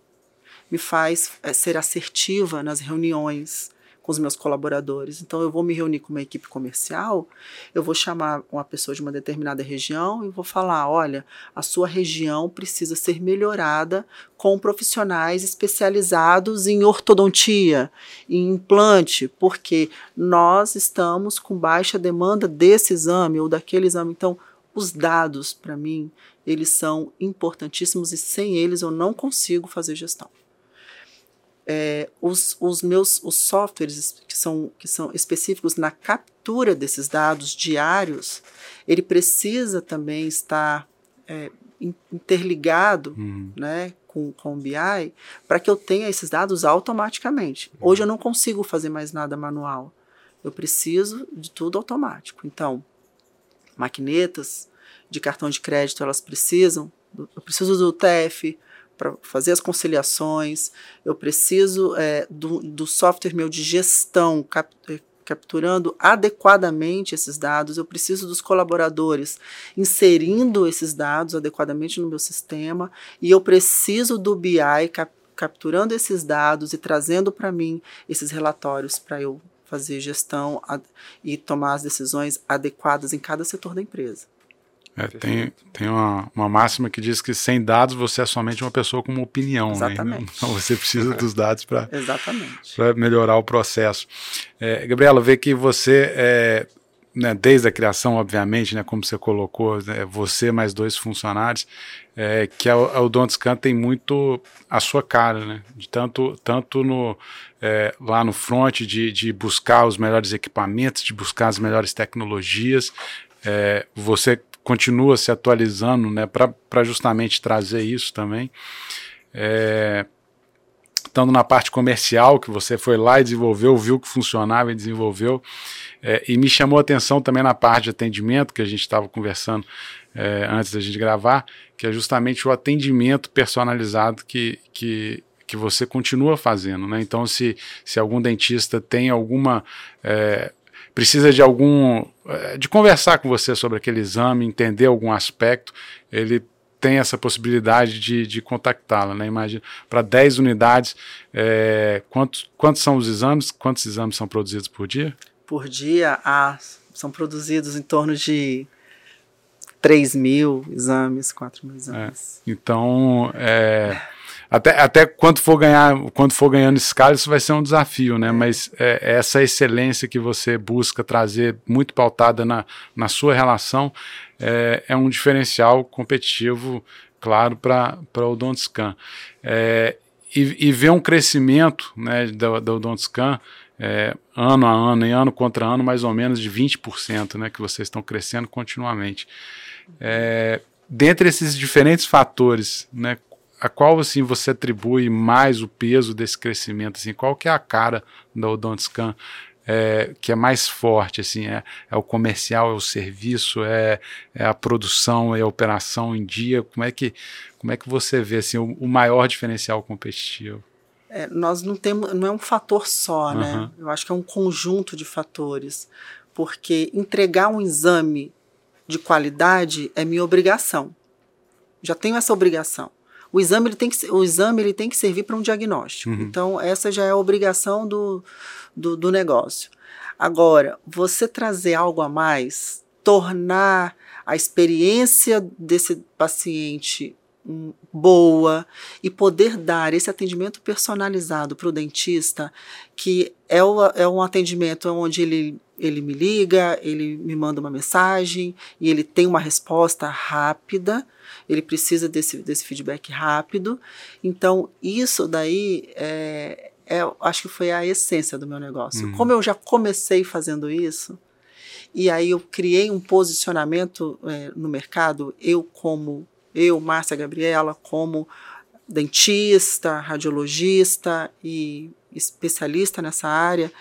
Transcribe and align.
me 0.70 0.78
faz 0.78 1.32
é, 1.42 1.52
ser 1.52 1.78
assertiva 1.78 2.62
nas 2.62 2.80
reuniões, 2.80 3.72
com 4.10 4.12
os 4.12 4.18
meus 4.18 4.36
colaboradores. 4.36 5.22
Então, 5.22 5.40
eu 5.40 5.52
vou 5.52 5.62
me 5.62 5.72
reunir 5.72 6.00
com 6.00 6.10
uma 6.10 6.22
equipe 6.24 6.48
comercial, 6.48 7.30
eu 7.76 7.84
vou 7.84 7.94
chamar 7.94 8.42
uma 8.52 8.64
pessoa 8.64 8.96
de 8.96 9.04
uma 9.04 9.12
determinada 9.12 9.62
região 9.62 10.26
e 10.26 10.30
vou 10.30 10.44
falar: 10.44 10.90
olha, 10.90 11.24
a 11.56 11.62
sua 11.62 11.88
região 11.88 12.50
precisa 12.50 12.96
ser 12.96 13.22
melhorada 13.22 14.04
com 14.36 14.58
profissionais 14.58 15.44
especializados 15.44 16.66
em 16.66 16.84
ortodontia, 16.84 17.92
em 18.28 18.50
implante, 18.50 19.28
porque 19.28 19.92
nós 20.18 20.74
estamos 20.74 21.38
com 21.38 21.56
baixa 21.56 22.00
demanda 22.00 22.48
desse 22.48 22.94
exame 22.94 23.40
ou 23.40 23.48
daquele 23.48 23.86
exame. 23.86 24.12
Então, 24.12 24.40
os 24.74 24.92
dados, 24.92 25.54
para 25.54 25.78
mim, 25.78 26.10
eles 26.48 26.70
são 26.70 27.14
importantíssimos 27.20 28.12
e 28.12 28.18
sem 28.18 28.58
eles 28.58 28.82
eu 28.82 28.90
não 28.90 29.14
consigo 29.14 29.68
fazer 29.68 29.94
gestão 29.94 30.28
é, 31.72 32.10
os, 32.20 32.58
os 32.60 32.82
meus 32.82 33.22
os 33.24 33.36
softwares 33.36 34.24
que 34.28 34.36
são, 34.36 34.72
que 34.80 34.88
são 34.88 35.12
específicos 35.14 35.76
na 35.76 35.92
captura 35.92 36.74
desses 36.74 37.08
dados 37.08 37.50
diários, 37.56 38.42
ele 38.88 39.04
precisa 39.04 39.80
também 39.80 40.28
estar 40.28 40.90
é, 41.28 41.52
interligado 42.12 43.14
uhum. 43.16 43.52
né, 43.56 43.94
com, 44.08 44.32
com 44.32 44.56
o 44.56 44.58
BI 44.58 45.14
para 45.48 45.60
que 45.60 45.70
eu 45.70 45.76
tenha 45.76 46.10
esses 46.10 46.28
dados 46.28 46.66
automaticamente. 46.66 47.72
Uhum. 47.80 47.90
Hoje 47.90 48.02
eu 48.02 48.08
não 48.08 48.18
consigo 48.18 48.64
fazer 48.64 48.90
mais 48.90 49.14
nada 49.14 49.38
manual. 49.38 49.94
Eu 50.44 50.52
preciso 50.52 51.28
de 51.32 51.52
tudo 51.52 51.78
automático. 51.78 52.48
Então, 52.48 52.84
maquinetas 53.78 54.68
de 55.08 55.20
cartão 55.20 55.52
de 55.52 55.60
crédito, 55.60 56.02
elas 56.02 56.20
precisam, 56.20 56.92
eu 57.16 57.42
preciso 57.44 57.78
do 57.78 57.94
TF, 57.94 58.58
para 59.00 59.16
fazer 59.22 59.54
as 59.54 59.62
conciliações, 59.62 60.74
eu 61.06 61.16
preciso 61.16 61.96
é, 61.96 62.28
do, 62.30 62.60
do 62.60 62.86
software 62.86 63.34
meu 63.34 63.48
de 63.48 63.64
gestão 63.64 64.44
cap, 64.44 64.76
é, 64.90 65.00
capturando 65.24 65.96
adequadamente 65.98 67.16
esses 67.16 67.38
dados, 67.38 67.78
eu 67.78 67.86
preciso 67.86 68.28
dos 68.28 68.42
colaboradores 68.42 69.40
inserindo 69.78 70.68
esses 70.68 70.94
dados 70.94 71.34
adequadamente 71.34 72.02
no 72.02 72.10
meu 72.10 72.20
sistema 72.20 72.92
e 73.22 73.32
eu 73.32 73.40
preciso 73.40 74.18
do 74.18 74.36
BI 74.36 74.90
cap, 74.92 75.14
capturando 75.34 75.94
esses 75.94 76.26
dados 76.26 76.74
e 76.74 76.78
trazendo 76.78 77.32
para 77.32 77.54
mim 77.54 77.82
esses 78.10 78.32
relatórios 78.32 79.00
para 79.00 79.22
eu 79.22 79.40
fazer 79.64 80.02
gestão 80.02 80.62
e 81.24 81.38
tomar 81.38 81.76
as 81.76 81.84
decisões 81.84 82.42
adequadas 82.50 83.14
em 83.14 83.20
cada 83.20 83.46
setor 83.46 83.74
da 83.74 83.82
empresa. 83.82 84.26
É, 85.00 85.08
tem 85.08 85.54
tem 85.72 85.88
uma, 85.88 86.30
uma 86.36 86.50
máxima 86.50 86.90
que 86.90 87.00
diz 87.00 87.22
que 87.22 87.34
sem 87.34 87.64
dados 87.64 87.96
você 87.96 88.22
é 88.22 88.26
somente 88.26 88.62
uma 88.62 88.70
pessoa 88.70 89.02
com 89.02 89.14
uma 89.14 89.24
opinião. 89.24 89.70
Né? 89.70 89.76
Exatamente. 89.76 90.22
Né? 90.22 90.28
Então 90.36 90.50
você 90.50 90.76
precisa 90.76 91.14
dos 91.14 91.34
dados 91.34 91.64
para 91.64 91.88
melhorar 92.98 93.38
o 93.38 93.44
processo. 93.44 94.06
É, 94.60 94.86
Gabriela, 94.86 95.22
vê 95.22 95.38
que 95.38 95.54
você, 95.54 96.12
é, 96.14 96.68
né, 97.16 97.34
desde 97.34 97.70
a 97.70 97.72
criação, 97.72 98.16
obviamente, 98.16 98.76
né, 98.76 98.84
como 98.84 99.06
você 99.06 99.18
colocou, 99.18 99.82
né, 99.82 100.04
você 100.04 100.52
mais 100.52 100.74
dois 100.74 100.98
funcionários, 100.98 101.66
é, 102.14 102.48
que 102.48 102.68
a, 102.68 102.74
a 102.74 103.02
Odontoscan 103.02 103.56
tem 103.56 103.74
muito 103.74 104.42
a 104.70 104.82
sua 104.82 105.02
cara, 105.02 105.46
né? 105.46 105.62
De 105.78 105.88
tanto, 105.88 106.36
tanto 106.44 106.84
no, 106.84 107.18
é, 107.62 107.96
lá 108.02 108.22
no 108.26 108.34
front 108.34 108.82
de, 108.82 109.14
de 109.14 109.32
buscar 109.32 109.86
os 109.86 109.98
melhores 109.98 110.34
equipamentos, 110.34 111.02
de 111.02 111.14
buscar 111.14 111.48
as 111.48 111.58
melhores 111.58 111.94
tecnologias. 111.94 112.92
É, 113.46 113.88
você 113.96 114.38
continua 114.70 115.18
se 115.18 115.32
atualizando 115.32 116.12
né, 116.12 116.28
para 116.28 116.84
justamente 116.84 117.42
trazer 117.42 117.82
isso 117.82 118.14
também. 118.14 118.52
É, 119.34 120.06
estando 121.04 121.32
na 121.32 121.44
parte 121.44 121.72
comercial, 121.72 122.40
que 122.40 122.52
você 122.52 122.78
foi 122.78 122.96
lá 122.96 123.20
e 123.20 123.24
desenvolveu, 123.24 123.76
viu 123.76 124.00
que 124.00 124.08
funcionava 124.08 124.72
e 124.72 124.76
desenvolveu, 124.76 125.42
é, 126.04 126.24
e 126.28 126.38
me 126.38 126.48
chamou 126.48 126.78
a 126.78 126.82
atenção 126.82 127.20
também 127.20 127.42
na 127.42 127.56
parte 127.56 127.86
de 127.86 127.90
atendimento, 127.90 128.54
que 128.54 128.62
a 128.62 128.66
gente 128.66 128.82
estava 128.82 129.10
conversando 129.10 129.66
é, 130.14 130.48
antes 130.48 130.72
da 130.72 130.80
gente 130.80 131.00
gravar, 131.00 131.48
que 131.76 131.88
é 131.88 131.92
justamente 131.92 132.48
o 132.48 132.52
atendimento 132.52 133.32
personalizado 133.32 134.24
que, 134.24 134.60
que, 134.72 135.24
que 135.48 135.58
você 135.58 135.84
continua 135.84 136.38
fazendo. 136.38 136.88
Né? 136.88 137.02
Então, 137.02 137.26
se, 137.26 137.58
se 137.84 138.00
algum 138.00 138.22
dentista 138.22 138.80
tem 138.80 139.10
alguma 139.10 139.64
é, 140.04 140.54
precisa 141.00 141.32
de 141.32 141.42
algum 141.42 142.04
eh, 142.28 142.58
de 142.58 142.68
conversar 142.68 143.20
com 143.20 143.30
você 143.30 143.56
sobre 143.56 143.78
aquele 143.78 144.02
exame, 144.02 144.46
entender 144.46 144.86
algum 144.88 145.14
aspecto, 145.14 145.74
ele 146.12 146.44
tem 146.82 146.98
essa 146.98 147.18
possibilidade 147.18 148.02
de, 148.02 148.28
de 148.28 148.42
contactá-la, 148.42 149.16
né? 149.16 149.26
Imagina, 149.26 149.62
para 149.90 150.02
10 150.02 150.40
unidades, 150.40 150.98
é, 151.34 152.04
quantos, 152.10 152.50
quantos 152.58 152.82
são 152.82 152.98
os 152.98 153.08
exames? 153.08 153.50
Quantos 153.50 153.86
exames 153.86 154.18
são 154.18 154.28
produzidos 154.28 154.68
por 154.68 154.88
dia? 154.90 155.16
Por 155.48 155.70
dia, 155.70 156.20
ah, 156.26 156.58
são 156.94 157.10
produzidos 157.10 157.78
em 157.78 157.82
torno 157.82 158.14
de 158.14 158.68
3 159.82 160.16
mil 160.16 160.66
exames, 160.70 161.32
4 161.32 161.66
mil 161.66 161.78
exames. 161.78 162.42
É, 162.46 162.52
então, 162.52 163.32
é, 163.36 164.02
até, 164.52 164.80
até 164.80 165.06
quando 165.06 165.40
for 165.40 165.58
ganhar, 165.58 165.96
quando 166.14 166.34
for 166.34 166.50
ganhando 166.50 166.78
escala, 166.78 167.14
isso 167.14 167.30
vai 167.30 167.40
ser 167.40 167.54
um 167.54 167.62
desafio, 167.62 168.18
né? 168.18 168.32
Mas 168.32 168.72
é, 168.80 169.18
essa 169.18 169.44
excelência 169.44 170.08
que 170.08 170.18
você 170.18 170.58
busca 170.58 171.04
trazer, 171.04 171.58
muito 171.68 171.94
pautada 171.94 172.44
na, 172.44 172.66
na 172.96 173.08
sua 173.08 173.36
relação, 173.36 173.94
é, 174.40 174.84
é 174.88 174.96
um 174.96 175.08
diferencial 175.08 175.84
competitivo, 175.84 176.84
claro, 177.20 177.56
para 177.56 178.00
o 178.18 178.32
Odontscan. 178.32 178.96
É, 179.44 179.98
e, 180.36 180.68
e 180.68 180.72
ver 180.72 180.92
um 180.92 181.00
crescimento 181.00 181.92
né, 181.96 182.28
da 182.28 182.74
Odontscan 182.74 183.40
é, 183.80 184.16
ano 184.36 184.66
a 184.66 184.72
ano, 184.72 185.06
e 185.06 185.12
ano 185.12 185.32
contra 185.32 185.66
ano, 185.66 185.84
mais 185.84 186.04
ou 186.04 186.14
menos 186.14 186.40
de 186.40 186.50
20%, 186.50 187.36
né, 187.36 187.50
que 187.50 187.62
vocês 187.62 187.86
estão 187.86 188.02
crescendo 188.02 188.48
continuamente. 188.48 189.28
É, 190.00 190.60
dentre 190.88 191.30
esses 191.30 191.58
diferentes 191.58 192.06
fatores, 192.06 192.88
né, 192.92 193.18
a 193.60 193.68
qual 193.68 194.00
assim 194.00 194.22
você 194.22 194.52
atribui 194.52 195.10
mais 195.10 195.62
o 195.62 195.68
peso 195.68 196.14
desse 196.14 196.38
crescimento? 196.38 196.98
Assim, 196.98 197.14
qual 197.14 197.36
que 197.36 197.48
é 197.48 197.52
a 197.52 197.60
cara 197.60 198.04
da 198.34 198.50
Odontscan 198.50 199.16
é, 199.68 200.16
que 200.22 200.32
é 200.32 200.36
mais 200.36 200.68
forte? 200.68 201.22
Assim, 201.22 201.48
é, 201.48 201.64
é, 201.92 201.96
o 201.96 202.02
comercial, 202.02 202.72
é 202.72 202.74
o 202.74 202.80
serviço, 202.80 203.64
é, 203.64 204.00
é, 204.34 204.46
a 204.46 204.54
produção, 204.54 205.36
é 205.36 205.42
a 205.42 205.48
operação 205.48 206.16
em 206.16 206.26
dia? 206.26 206.64
Como 206.64 206.84
é 206.84 206.92
que, 206.92 207.14
como 207.58 207.72
é 207.72 207.78
que 207.78 207.90
você 207.90 208.22
vê 208.22 208.38
assim, 208.38 208.58
o, 208.58 208.74
o 208.80 208.88
maior 208.88 209.28
diferencial 209.28 209.84
competitivo? 209.84 210.64
É, 211.10 211.28
nós 211.28 211.62
não 211.62 211.76
temos, 211.76 212.14
não 212.14 212.28
é 212.28 212.32
um 212.32 212.38
fator 212.38 212.88
só, 212.88 213.34
uhum. 213.34 213.40
né? 213.40 213.72
Eu 213.78 213.90
acho 213.90 214.06
que 214.06 214.12
é 214.12 214.16
um 214.16 214.22
conjunto 214.22 214.96
de 214.96 215.04
fatores, 215.04 215.90
porque 216.34 216.90
entregar 216.94 217.50
um 217.50 217.60
exame 217.60 218.32
de 218.88 218.98
qualidade 218.98 219.92
é 219.96 220.06
minha 220.06 220.24
obrigação. 220.24 220.96
Já 221.82 221.96
tenho 221.96 222.16
essa 222.16 222.32
obrigação. 222.32 222.92
O 223.32 223.40
exame 223.40 223.70
ele 223.70 223.76
tem 223.76 223.90
que, 223.90 224.12
o 224.12 224.24
exame 224.24 224.62
ele 224.62 224.74
tem 224.74 224.90
que 224.90 224.98
servir 224.98 225.24
para 225.24 225.36
um 225.36 225.42
diagnóstico. 225.42 226.10
Uhum. 226.10 226.22
Então, 226.22 226.62
essa 226.62 226.92
já 226.92 227.04
é 227.04 227.12
a 227.12 227.16
obrigação 227.16 227.88
do, 227.88 228.24
do, 228.76 228.98
do 228.98 229.12
negócio. 229.12 229.70
Agora, 230.18 230.78
você 230.86 231.28
trazer 231.28 231.76
algo 231.76 232.02
a 232.02 232.10
mais, 232.10 232.84
tornar 233.04 233.96
a 234.26 234.36
experiência 234.36 235.48
desse 235.58 236.04
paciente 236.18 237.16
hum, 237.46 237.72
boa 237.92 238.68
e 239.02 239.10
poder 239.10 239.58
dar 239.58 239.94
esse 239.94 240.10
atendimento 240.10 240.62
personalizado 240.62 241.56
para 241.56 241.70
o 241.70 241.72
dentista, 241.72 242.52
que 242.96 243.34
é, 243.48 243.64
o, 243.64 243.86
é 243.96 244.08
um 244.08 244.22
atendimento 244.22 244.90
onde 244.90 245.22
ele, 245.22 245.60
ele 245.80 246.02
me 246.02 246.14
liga, 246.14 246.80
ele 246.82 247.18
me 247.18 247.36
manda 247.36 247.62
uma 247.62 247.72
mensagem 247.72 248.54
e 248.80 248.90
ele 248.90 249.04
tem 249.04 249.26
uma 249.26 249.40
resposta 249.40 250.08
rápida 250.08 251.06
ele 251.50 251.62
precisa 251.64 252.08
desse, 252.08 252.38
desse 252.38 252.64
feedback 252.64 253.12
rápido. 253.12 253.80
Então, 254.24 254.70
isso 254.82 255.28
daí 255.28 255.90
é, 255.96 256.72
é, 256.86 257.00
acho 257.22 257.44
que 257.44 257.48
foi 257.48 257.72
a 257.72 257.86
essência 257.86 258.38
do 258.38 258.46
meu 258.46 258.60
negócio. 258.60 259.08
Uhum. 259.08 259.14
Como 259.14 259.32
eu 259.32 259.42
já 259.42 259.56
comecei 259.56 260.24
fazendo 260.24 260.70
isso, 260.70 261.18
e 261.94 262.10
aí 262.10 262.30
eu 262.30 262.40
criei 262.40 262.92
um 262.92 263.00
posicionamento 263.00 264.20
é, 264.24 264.52
no 264.56 264.70
mercado, 264.70 265.34
eu 265.42 265.64
como, 265.64 266.28
eu, 266.54 266.80
Márcia 266.80 267.18
Gabriela, 267.18 267.74
como 267.74 268.28
dentista, 268.88 270.00
radiologista 270.00 271.32
e 271.44 271.90
especialista 272.12 273.02
nessa 273.02 273.28
área, 273.28 273.72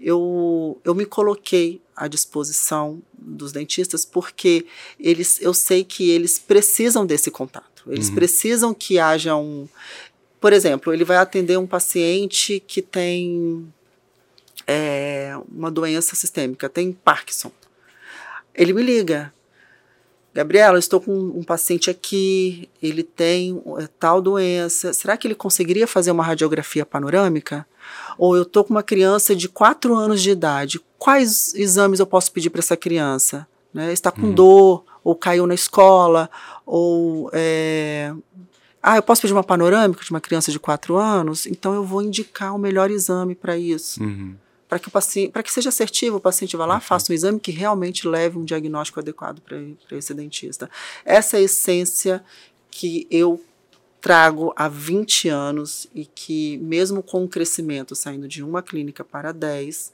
eu, 0.00 0.80
eu 0.84 0.94
me 0.94 1.06
coloquei 1.06 1.80
à 1.94 2.08
disposição 2.08 3.02
dos 3.12 3.52
dentistas 3.52 4.04
porque 4.04 4.66
eles, 4.98 5.40
eu 5.40 5.54
sei 5.54 5.84
que 5.84 6.10
eles 6.10 6.38
precisam 6.38 7.06
desse 7.06 7.30
contato. 7.30 7.82
Eles 7.86 8.08
uhum. 8.08 8.14
precisam 8.14 8.74
que 8.74 8.98
haja 8.98 9.36
um. 9.36 9.68
Por 10.40 10.52
exemplo, 10.52 10.92
ele 10.92 11.04
vai 11.04 11.16
atender 11.16 11.56
um 11.56 11.66
paciente 11.66 12.62
que 12.66 12.82
tem 12.82 13.72
é, 14.66 15.32
uma 15.50 15.70
doença 15.70 16.14
sistêmica, 16.16 16.68
tem 16.68 16.92
Parkinson. 16.92 17.52
Ele 18.54 18.72
me 18.72 18.82
liga. 18.82 19.32
Gabriela, 20.34 20.78
estou 20.78 21.00
com 21.00 21.12
um 21.12 21.42
paciente 21.42 21.90
aqui, 21.90 22.68
ele 22.82 23.02
tem 23.02 23.62
é, 23.78 23.88
tal 23.98 24.20
doença. 24.20 24.92
Será 24.92 25.16
que 25.16 25.26
ele 25.26 25.34
conseguiria 25.34 25.86
fazer 25.86 26.10
uma 26.10 26.24
radiografia 26.24 26.86
panorâmica? 26.86 27.66
Ou 28.18 28.36
eu 28.36 28.42
estou 28.42 28.64
com 28.64 28.70
uma 28.70 28.82
criança 28.82 29.34
de 29.34 29.48
4 29.48 29.94
anos 29.94 30.22
de 30.22 30.30
idade, 30.30 30.80
quais 30.98 31.54
exames 31.54 32.00
eu 32.00 32.06
posso 32.06 32.30
pedir 32.32 32.50
para 32.50 32.60
essa 32.60 32.76
criança? 32.76 33.46
Né? 33.72 33.92
Está 33.92 34.10
com 34.10 34.22
uhum. 34.22 34.34
dor, 34.34 34.84
ou 35.02 35.14
caiu 35.14 35.46
na 35.46 35.54
escola, 35.54 36.30
ou 36.64 37.30
é, 37.32 38.12
ah, 38.82 38.96
eu 38.96 39.02
posso 39.02 39.22
pedir 39.22 39.32
uma 39.32 39.44
panorâmica 39.44 40.02
de 40.02 40.10
uma 40.10 40.20
criança 40.20 40.50
de 40.50 40.58
4 40.58 40.96
anos? 40.96 41.46
Então 41.46 41.72
eu 41.74 41.84
vou 41.84 42.02
indicar 42.02 42.54
o 42.54 42.58
melhor 42.58 42.90
exame 42.90 43.34
para 43.34 43.56
isso. 43.56 44.02
Uhum. 44.02 44.34
Para 44.68 44.78
que, 44.78 44.88
o 44.88 44.90
paciente, 44.90 45.30
que 45.42 45.52
seja 45.52 45.68
assertivo, 45.68 46.16
o 46.16 46.20
paciente 46.20 46.56
vá 46.56 46.66
lá, 46.66 46.74
uhum. 46.76 46.80
faça 46.80 47.12
um 47.12 47.14
exame 47.14 47.38
que 47.38 47.52
realmente 47.52 48.08
leve 48.08 48.38
um 48.38 48.44
diagnóstico 48.44 48.98
adequado 48.98 49.40
para 49.40 49.96
esse 49.96 50.12
dentista. 50.14 50.68
Essa 51.04 51.36
é 51.36 51.40
a 51.40 51.42
essência 51.42 52.24
que 52.70 53.06
eu 53.10 53.40
trago 54.02 54.52
há 54.56 54.68
20 54.68 55.28
anos 55.28 55.86
e 55.94 56.04
que, 56.04 56.58
mesmo 56.58 57.02
com 57.02 57.24
o 57.24 57.28
crescimento 57.28 57.94
saindo 57.94 58.26
de 58.26 58.42
uma 58.42 58.60
clínica 58.60 59.04
para 59.04 59.32
10, 59.32 59.92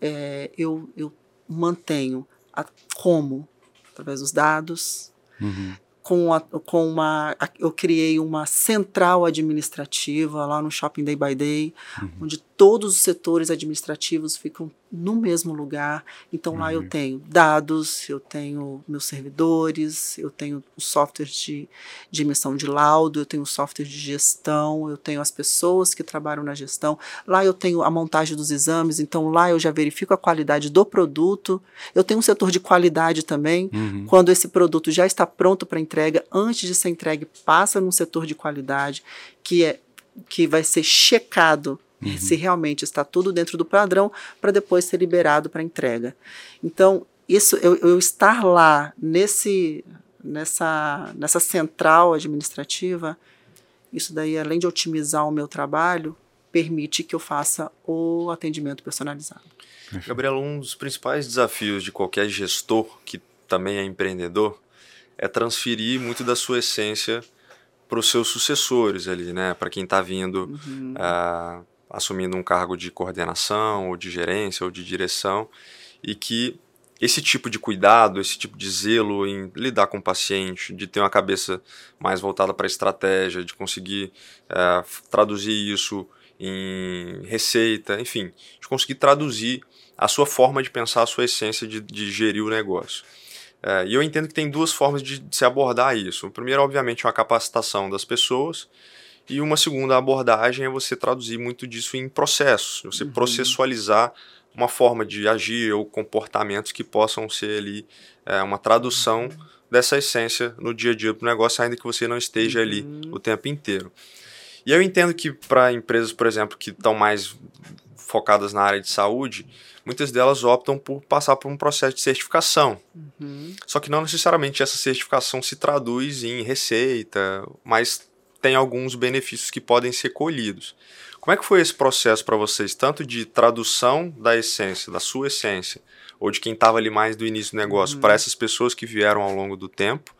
é, 0.00 0.50
eu, 0.56 0.88
eu 0.96 1.12
mantenho 1.48 2.26
a, 2.52 2.64
como? 2.94 3.46
Através 3.92 4.20
dos 4.20 4.32
dados, 4.32 5.12
uhum 5.40 5.74
com, 6.02 6.32
a, 6.32 6.40
com 6.40 6.88
uma. 6.88 7.36
Eu 7.58 7.70
criei 7.70 8.18
uma 8.18 8.44
central 8.44 9.24
administrativa 9.24 10.44
lá 10.44 10.60
no 10.60 10.70
Shopping 10.70 11.04
Day 11.04 11.16
by 11.16 11.34
Day, 11.34 11.74
uhum. 12.00 12.10
onde 12.22 12.38
todos 12.62 12.94
os 12.94 13.00
setores 13.00 13.50
administrativos 13.50 14.36
ficam 14.36 14.70
no 14.92 15.16
mesmo 15.16 15.52
lugar. 15.52 16.04
Então 16.32 16.52
uhum. 16.52 16.60
lá 16.60 16.72
eu 16.72 16.82
uhum. 16.82 16.88
tenho 16.88 17.18
dados, 17.26 18.08
eu 18.08 18.20
tenho 18.20 18.84
meus 18.86 19.04
servidores, 19.04 20.16
eu 20.16 20.30
tenho 20.30 20.62
o 20.76 20.80
software 20.80 21.26
de, 21.26 21.68
de 22.08 22.22
emissão 22.22 22.54
de 22.54 22.68
laudo, 22.68 23.18
eu 23.18 23.26
tenho 23.26 23.42
o 23.42 23.46
software 23.46 23.84
de 23.84 23.98
gestão, 23.98 24.88
eu 24.88 24.96
tenho 24.96 25.20
as 25.20 25.28
pessoas 25.28 25.92
que 25.92 26.04
trabalham 26.04 26.44
na 26.44 26.54
gestão. 26.54 26.96
Lá 27.26 27.44
eu 27.44 27.52
tenho 27.52 27.82
a 27.82 27.90
montagem 27.90 28.36
dos 28.36 28.52
exames, 28.52 29.00
então 29.00 29.28
lá 29.28 29.50
eu 29.50 29.58
já 29.58 29.72
verifico 29.72 30.14
a 30.14 30.16
qualidade 30.16 30.70
do 30.70 30.86
produto. 30.86 31.60
Eu 31.92 32.04
tenho 32.04 32.20
um 32.20 32.22
setor 32.22 32.52
de 32.52 32.60
qualidade 32.60 33.24
também. 33.24 33.68
Uhum. 33.72 34.06
Quando 34.06 34.30
esse 34.30 34.46
produto 34.46 34.88
já 34.92 35.04
está 35.04 35.26
pronto 35.26 35.66
para 35.66 35.80
entrega, 35.80 36.24
antes 36.30 36.68
de 36.68 36.76
ser 36.76 36.90
entregue, 36.90 37.26
passa 37.44 37.80
num 37.80 37.90
setor 37.90 38.24
de 38.24 38.36
qualidade 38.36 39.02
que 39.42 39.64
é 39.64 39.80
que 40.28 40.46
vai 40.46 40.62
ser 40.62 40.84
checado 40.84 41.80
uhum. 42.04 42.18
se 42.18 42.34
realmente 42.34 42.84
está 42.84 43.04
tudo 43.04 43.32
dentro 43.32 43.56
do 43.56 43.64
padrão, 43.64 44.10
para 44.40 44.50
depois 44.50 44.84
ser 44.84 44.98
liberado 44.98 45.48
para 45.48 45.62
entrega. 45.62 46.16
Então, 46.62 47.06
isso 47.28 47.56
eu, 47.56 47.76
eu, 47.76 47.98
estar 47.98 48.44
lá 48.44 48.92
nesse 49.00 49.84
nessa 50.22 51.12
nessa 51.16 51.40
central 51.40 52.14
administrativa, 52.14 53.16
isso 53.92 54.12
daí 54.12 54.38
além 54.38 54.58
de 54.58 54.66
otimizar 54.66 55.26
o 55.26 55.32
meu 55.32 55.48
trabalho, 55.48 56.16
permite 56.50 57.02
que 57.02 57.14
eu 57.14 57.20
faça 57.20 57.70
o 57.86 58.30
atendimento 58.30 58.82
personalizado. 58.82 59.42
Gabriela, 60.06 60.38
um 60.38 60.58
dos 60.58 60.74
principais 60.74 61.26
desafios 61.26 61.82
de 61.82 61.92
qualquer 61.92 62.28
gestor 62.28 62.98
que 63.04 63.20
também 63.46 63.76
é 63.76 63.84
empreendedor 63.84 64.58
é 65.18 65.28
transferir 65.28 66.00
muito 66.00 66.24
da 66.24 66.34
sua 66.34 66.58
essência 66.58 67.22
para 67.88 67.98
os 67.98 68.10
seus 68.10 68.28
sucessores 68.28 69.06
ali, 69.06 69.32
né? 69.32 69.54
Para 69.54 69.68
quem 69.68 69.84
está 69.84 70.00
vindo 70.00 70.58
uhum. 70.66 70.94
uh, 70.94 71.64
assumindo 71.92 72.36
um 72.36 72.42
cargo 72.42 72.76
de 72.76 72.90
coordenação, 72.90 73.90
ou 73.90 73.96
de 73.96 74.10
gerência, 74.10 74.64
ou 74.64 74.70
de 74.70 74.82
direção, 74.82 75.48
e 76.02 76.14
que 76.14 76.58
esse 77.00 77.20
tipo 77.20 77.50
de 77.50 77.58
cuidado, 77.58 78.20
esse 78.20 78.38
tipo 78.38 78.56
de 78.56 78.70
zelo 78.70 79.26
em 79.26 79.50
lidar 79.54 79.88
com 79.88 79.98
o 79.98 80.02
paciente, 80.02 80.72
de 80.72 80.86
ter 80.86 81.00
uma 81.00 81.10
cabeça 81.10 81.60
mais 81.98 82.20
voltada 82.20 82.54
para 82.54 82.64
a 82.64 82.68
estratégia, 82.68 83.44
de 83.44 83.52
conseguir 83.54 84.12
é, 84.48 84.84
traduzir 85.10 85.52
isso 85.52 86.06
em 86.40 87.22
receita, 87.26 88.00
enfim, 88.00 88.32
de 88.60 88.68
conseguir 88.68 88.94
traduzir 88.94 89.62
a 89.98 90.08
sua 90.08 90.26
forma 90.26 90.62
de 90.62 90.70
pensar, 90.70 91.02
a 91.02 91.06
sua 91.06 91.24
essência 91.24 91.66
de, 91.66 91.80
de 91.80 92.10
gerir 92.10 92.42
o 92.42 92.48
negócio. 92.48 93.04
É, 93.62 93.84
e 93.86 93.94
eu 93.94 94.02
entendo 94.02 94.28
que 94.28 94.34
tem 94.34 94.50
duas 94.50 94.72
formas 94.72 95.02
de, 95.02 95.18
de 95.18 95.36
se 95.36 95.44
abordar 95.44 95.96
isso. 95.96 96.26
O 96.26 96.30
primeiro, 96.30 96.62
obviamente, 96.62 97.04
é 97.04 97.06
uma 97.06 97.12
capacitação 97.12 97.90
das 97.90 98.04
pessoas, 98.04 98.68
e 99.32 99.40
uma 99.40 99.56
segunda 99.56 99.96
abordagem 99.96 100.66
é 100.66 100.68
você 100.68 100.94
traduzir 100.94 101.38
muito 101.38 101.66
disso 101.66 101.96
em 101.96 102.06
processos, 102.06 102.82
você 102.84 103.04
uhum. 103.04 103.12
processualizar 103.12 104.12
uma 104.54 104.68
forma 104.68 105.06
de 105.06 105.26
agir 105.26 105.72
ou 105.72 105.86
comportamentos 105.86 106.70
que 106.70 106.84
possam 106.84 107.28
ser 107.30 107.58
ali 107.58 107.86
é, 108.26 108.42
uma 108.42 108.58
tradução 108.58 109.22
uhum. 109.24 109.46
dessa 109.70 109.96
essência 109.96 110.54
no 110.58 110.74
dia 110.74 110.90
a 110.92 110.94
dia 110.94 111.14
do 111.14 111.24
negócio, 111.24 111.64
ainda 111.64 111.76
que 111.76 111.82
você 111.82 112.06
não 112.06 112.18
esteja 112.18 112.58
uhum. 112.58 112.64
ali 112.64 112.86
o 113.10 113.18
tempo 113.18 113.48
inteiro. 113.48 113.90
E 114.66 114.70
eu 114.70 114.82
entendo 114.82 115.14
que 115.14 115.32
para 115.32 115.72
empresas, 115.72 116.12
por 116.12 116.26
exemplo, 116.26 116.58
que 116.58 116.68
estão 116.68 116.94
mais 116.94 117.34
focadas 117.96 118.52
na 118.52 118.60
área 118.60 118.82
de 118.82 118.90
saúde, 118.90 119.46
muitas 119.82 120.12
delas 120.12 120.44
optam 120.44 120.78
por 120.78 121.02
passar 121.02 121.36
por 121.36 121.50
um 121.50 121.56
processo 121.56 121.96
de 121.96 122.02
certificação. 122.02 122.78
Uhum. 123.18 123.56
Só 123.66 123.80
que 123.80 123.90
não 123.90 124.02
necessariamente 124.02 124.62
essa 124.62 124.76
certificação 124.76 125.42
se 125.42 125.56
traduz 125.56 126.22
em 126.22 126.42
receita, 126.42 127.42
mas 127.64 128.11
tem 128.42 128.56
alguns 128.56 128.96
benefícios 128.96 129.50
que 129.50 129.60
podem 129.60 129.92
ser 129.92 130.10
colhidos. 130.10 130.74
Como 131.20 131.32
é 131.32 131.36
que 131.36 131.44
foi 131.44 131.60
esse 131.60 131.72
processo 131.72 132.24
para 132.24 132.36
vocês, 132.36 132.74
tanto 132.74 133.06
de 133.06 133.24
tradução 133.24 134.12
da 134.18 134.36
essência, 134.36 134.92
da 134.92 134.98
sua 134.98 135.28
essência, 135.28 135.80
ou 136.18 136.32
de 136.32 136.40
quem 136.40 136.52
estava 136.52 136.78
ali 136.78 136.90
mais 136.90 137.14
do 137.14 137.24
início 137.24 137.52
do 137.52 137.58
negócio, 137.58 137.94
uhum. 137.94 138.00
para 138.00 138.14
essas 138.14 138.34
pessoas 138.34 138.74
que 138.74 138.84
vieram 138.84 139.22
ao 139.22 139.32
longo 139.32 139.56
do 139.56 139.68
tempo? 139.68 140.12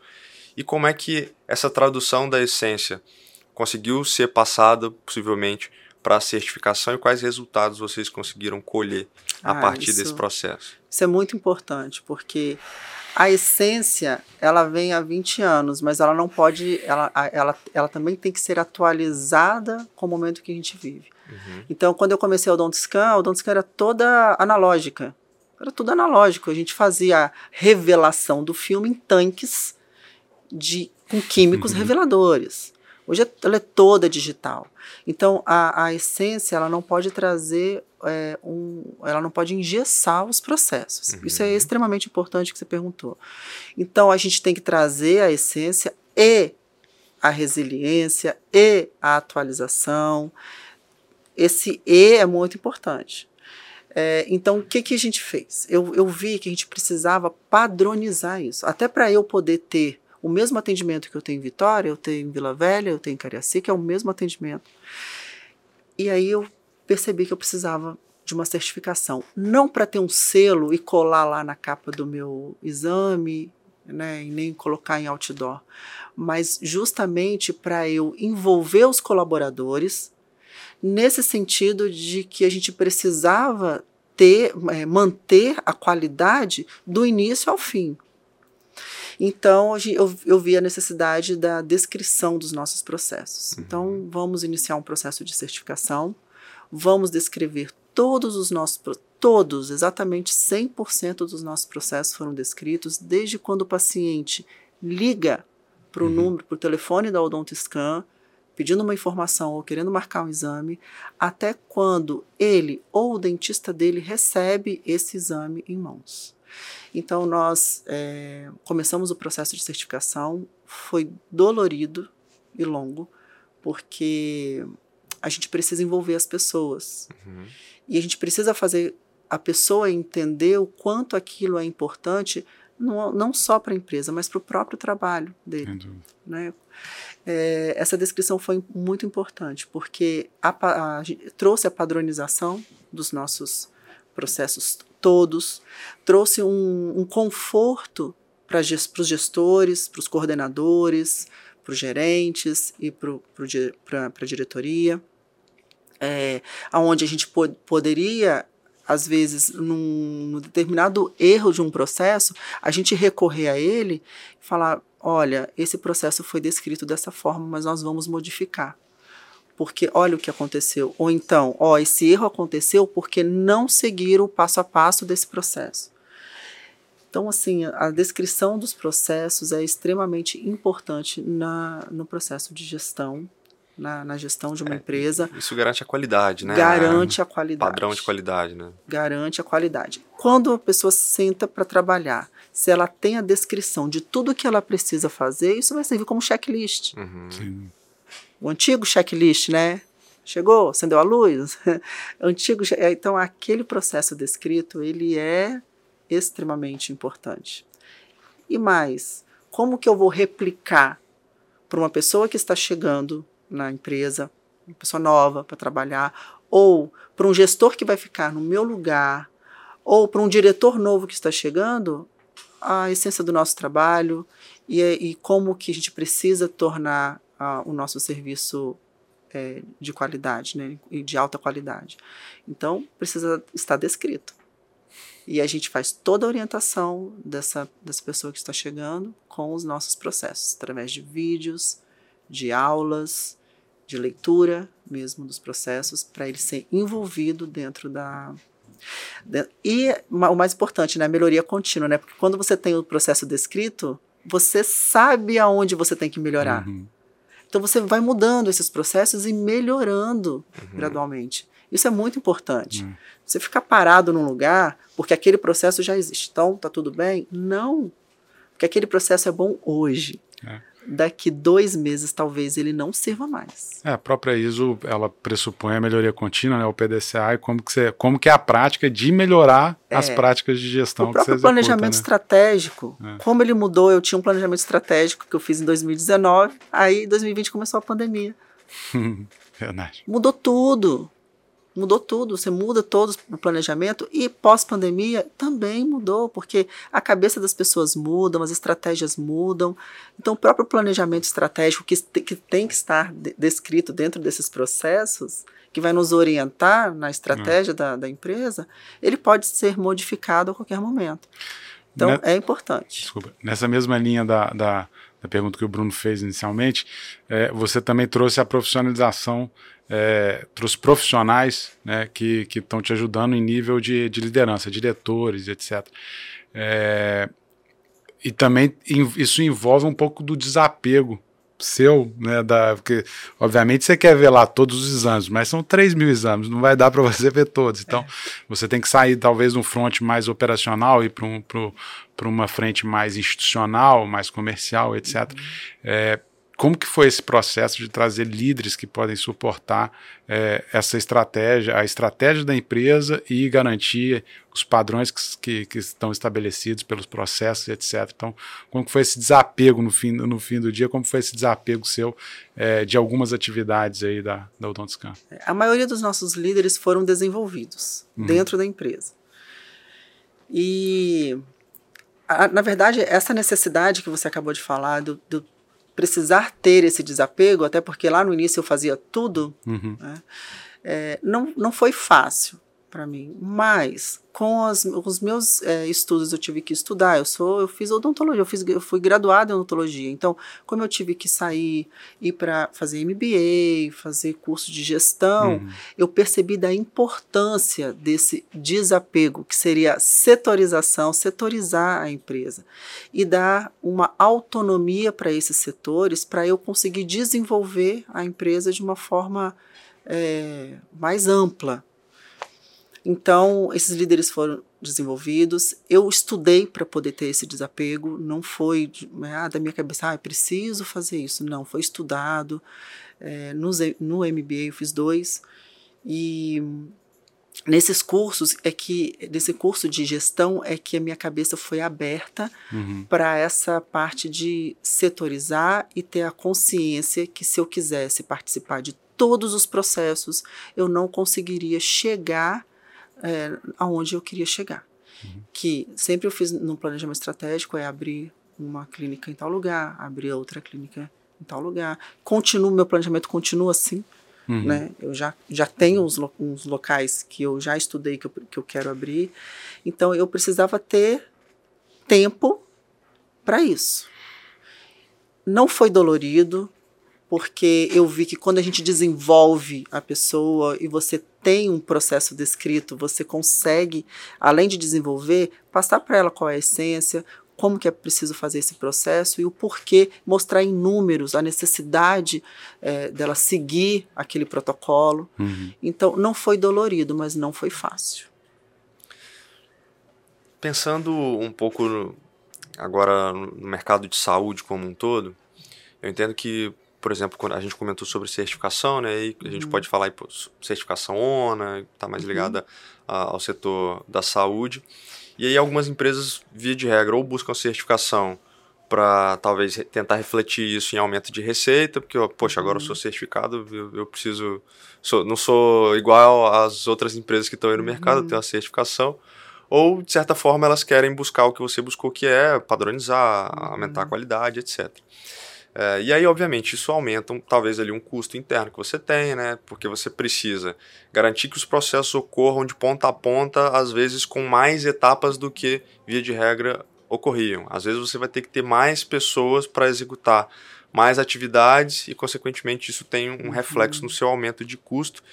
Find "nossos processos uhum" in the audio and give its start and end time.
92.51-93.63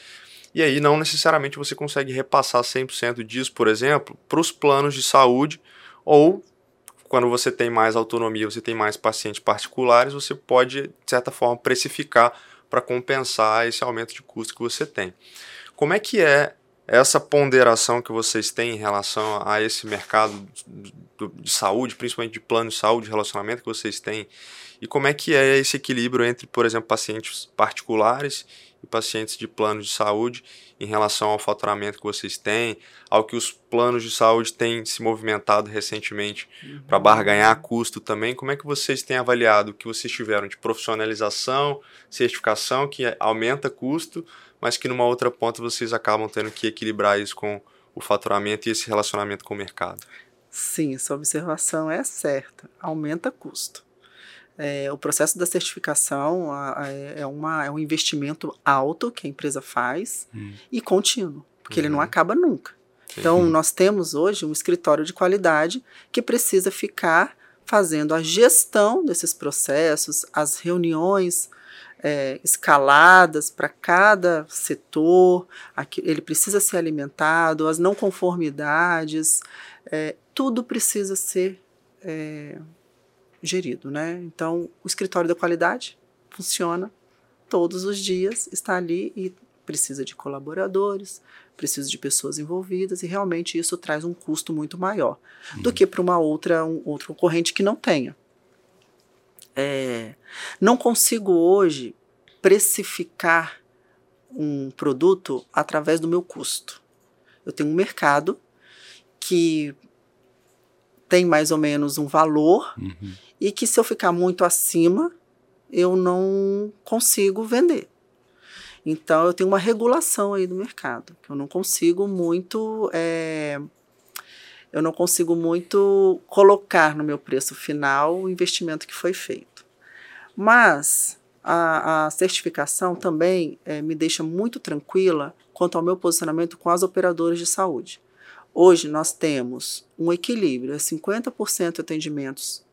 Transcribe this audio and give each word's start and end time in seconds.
E 0.55 0.63
aí, 0.63 0.81
não 0.81 0.97
necessariamente 0.97 1.59
você 1.59 1.75
consegue 1.75 2.13
repassar 2.13 2.63
100% 2.63 3.23
disso, 3.23 3.53
por 3.53 3.69
exemplo, 3.69 4.19
para 4.27 4.41
os 4.41 4.51
planos 4.51 4.95
de 4.95 5.03
saúde 5.03 5.61
ou 6.03 6.43
quando 7.11 7.29
você 7.29 7.51
tem 7.51 7.69
mais 7.69 7.97
autonomia, 7.97 8.49
você 8.49 8.61
tem 8.61 8.73
mais 8.73 8.97
pacientes 8.97 9.41
particulares, 9.41 10.15
você 10.15 10.33
pode, 10.33 10.83
de 10.83 10.93
certa 11.05 11.33
forma, 11.33 11.57
precificar 11.57 12.33
para 12.71 12.81
compensar 12.81 13.67
esse 13.67 13.83
aumento 13.83 14.15
de 14.15 14.23
custo 14.23 14.55
que 14.55 14.63
você 14.63 14.87
tem. 14.87 15.13
Como 15.75 15.93
é 15.93 15.99
que 15.99 16.21
é 16.21 16.55
essa 16.87 17.19
ponderação 17.19 18.01
que 18.01 18.13
vocês 18.13 18.53
têm 18.53 18.77
em 18.77 18.79
relação 18.79 19.43
a 19.45 19.61
esse 19.61 19.89
mercado 19.89 20.49
de 21.35 21.51
saúde, 21.51 21.97
principalmente 21.97 22.35
de 22.35 22.41
plano 22.41 22.71
de 22.71 22.77
saúde, 22.77 23.11
relacionamento 23.11 23.63
que 23.63 23.69
vocês 23.69 23.99
têm, 23.99 24.29
e 24.81 24.87
como 24.87 25.09
é 25.09 25.13
que 25.13 25.35
é 25.35 25.59
esse 25.59 25.77
equilíbrio 25.77 26.25
entre, 26.25 26.47
por 26.47 26.65
exemplo, 26.65 26.87
pacientes 26.87 27.51
particulares 27.57 28.47
e 28.83 28.87
pacientes 28.87 29.37
de 29.37 29.47
plano 29.47 29.83
de 29.83 29.91
saúde 29.91 30.43
em 30.79 30.87
relação 30.87 31.29
ao 31.29 31.39
faturamento 31.39 31.99
que 31.99 32.05
vocês 32.05 32.39
têm, 32.39 32.79
ao 33.11 33.25
que 33.25 33.37
os 33.37 33.53
planos 33.53 34.03
de 34.03 34.11
saúde 34.11 34.53
têm 34.53 34.85
se 34.85 35.03
movimentado 35.03 35.71
recentemente 35.71 36.49
uhum. 36.63 36.83
para 36.87 36.99
barganhar 36.99 37.61
custo 37.61 38.01
também. 38.01 38.35
Como 38.35 38.51
é 38.51 38.57
que 38.57 38.65
vocês 38.65 39.03
têm 39.03 39.19
avaliado 39.19 39.73
o 39.73 39.75
que 39.75 39.87
vocês 39.87 40.13
tiveram 40.13 40.49
de 40.49 40.57
profissionalização, 40.57 41.81
certificação, 42.09 42.89
que 42.89 43.15
aumenta 43.21 43.69
custo, 43.69 44.25
mas 44.61 44.77
que 44.77 44.89
numa 44.89 45.05
outra 45.05 45.31
ponta 45.31 45.61
vocês 45.61 45.93
acabam 45.93 46.29
tendo 46.29 46.51
que 46.51 46.67
equilibrar 46.67 47.21
isso 47.21 47.37
com 47.37 47.61
o 47.95 48.01
faturamento 48.01 48.69
e 48.69 48.73
esse 48.73 48.87
relacionamento 48.87 49.45
com 49.45 49.55
o 49.55 49.57
mercado? 49.57 50.01
Sim, 50.49 50.95
essa 50.95 51.15
observação 51.15 51.91
é 51.91 52.03
certa. 52.03 52.69
Aumenta 52.81 53.31
custo. 53.31 53.85
É, 54.59 54.93
o 54.93 54.99
processo 54.99 55.39
da 55.39 55.47
certificação 55.47 56.53
a, 56.53 56.83
a, 56.83 56.89
é, 56.89 57.25
uma, 57.25 57.65
é 57.65 57.71
um 57.71 57.79
investimento 57.79 58.55
alto 58.65 59.11
que 59.11 59.27
a 59.27 59.31
empresa 59.31 59.63
faz 59.63 60.29
hum. 60.35 60.53
e 60.71 60.81
contínuo, 60.81 61.45
porque 61.63 61.81
uhum. 61.81 61.87
ele 61.87 61.89
não 61.89 61.99
uhum. 61.99 62.05
acaba 62.05 62.35
nunca. 62.35 62.73
Então, 63.17 63.43
nós 63.45 63.73
temos 63.73 64.15
hoje 64.15 64.45
um 64.45 64.53
escritório 64.53 65.05
de 65.05 65.13
qualidade 65.13 65.83
que 66.13 66.23
precisa 66.23 66.71
ficar 66.71 67.37
fazendo 67.65 68.15
a 68.15 68.23
gestão 68.23 69.05
desses 69.05 69.33
processos, 69.33 70.27
as 70.33 70.59
reuniões 70.59 71.49
é, 72.03 72.41
escaladas 72.43 73.51
para 73.51 73.69
cada 73.69 74.47
setor, 74.49 75.47
aqui, 75.77 76.03
ele 76.05 76.21
precisa 76.21 76.61
ser 76.61 76.79
alimentado, 76.79 77.69
as 77.69 77.79
não 77.79 77.95
conformidades, 77.95 79.41
é, 79.87 80.17
tudo 80.35 80.65
precisa 80.65 81.15
ser 81.15 81.63
é, 82.03 82.59
gerido, 83.43 83.91
né? 83.91 84.21
Então, 84.23 84.69
o 84.83 84.87
escritório 84.87 85.29
da 85.29 85.35
qualidade 85.35 85.99
funciona 86.31 86.93
todos 87.49 87.85
os 87.85 87.99
dias, 87.99 88.49
está 88.53 88.77
ali 88.77 89.13
e 89.17 89.35
precisa 89.67 90.05
de 90.05 90.15
colaboradores, 90.15 91.23
precisa 91.57 91.89
de 91.89 91.99
pessoas 91.99 92.39
envolvidas 92.39 93.03
e 93.03 93.07
realmente 93.07 93.59
isso 93.59 93.77
traz 93.77 94.05
um 94.05 94.15
custo 94.15 94.53
muito 94.53 94.79
maior 94.79 95.19
uhum. 95.55 95.63
do 95.63 95.73
que 95.73 95.87
para 95.87 96.01
uma 96.01 96.19
outra 96.19 96.65
um 96.65 96.83
outro 96.85 97.09
concorrente 97.09 97.53
que 97.53 97.63
não 97.63 97.77
tenha. 97.77 98.17
É, 99.55 100.15
não 100.61 100.77
consigo 100.77 101.33
hoje 101.33 101.95
precificar 102.41 103.61
um 104.33 104.71
produto 104.71 105.45
através 105.53 105.99
do 105.99 106.09
meu 106.09 106.23
custo. 106.23 106.81
Eu 107.45 107.53
tenho 107.53 107.69
um 107.69 107.75
mercado 107.75 108.39
que 109.19 109.75
tem 111.09 111.25
mais 111.27 111.51
ou 111.51 111.59
menos 111.59 111.99
um 111.99 112.07
valor 112.07 112.73
uhum 112.79 113.13
e 113.41 113.51
que 113.51 113.67
se 113.67 113.81
eu 113.81 113.85
ficar 113.85 114.13
muito 114.13 114.45
acima, 114.45 115.11
eu 115.73 115.97
não 115.97 116.73
consigo 116.85 117.43
vender. 117.43 117.89
Então 118.85 119.27
eu 119.27 119.35
tenho 119.35 119.49
uma 119.49 119.59
regulação 119.59 120.35
aí 120.35 120.47
do 120.47 120.55
mercado, 120.55 121.17
que 121.23 121.31
eu 121.31 121.37
não 121.37 121.47
consigo 121.47 122.07
muito. 122.07 122.91
É, 122.93 123.61
eu 124.73 124.83
não 124.83 124.93
consigo 124.93 125.35
muito 125.35 126.21
colocar 126.27 126.95
no 126.95 127.03
meu 127.03 127.19
preço 127.19 127.55
final 127.55 128.21
o 128.21 128.29
investimento 128.29 128.87
que 128.87 128.95
foi 128.95 129.13
feito. 129.13 129.65
Mas 130.37 131.19
a, 131.43 132.07
a 132.07 132.11
certificação 132.11 132.95
também 132.95 133.59
é, 133.65 133.83
me 133.83 133.95
deixa 133.95 134.23
muito 134.23 134.61
tranquila 134.61 135.35
quanto 135.53 135.77
ao 135.77 135.85
meu 135.85 135.97
posicionamento 135.97 136.57
com 136.57 136.71
as 136.71 136.83
operadoras 136.83 137.39
de 137.39 137.47
saúde. 137.47 138.01
Hoje 138.55 138.89
nós 138.89 139.13
temos 139.13 139.87
um 139.99 140.13
equilíbrio, 140.13 140.75
é 140.75 140.79
50% 140.79 141.81
atendimentos 141.81 142.65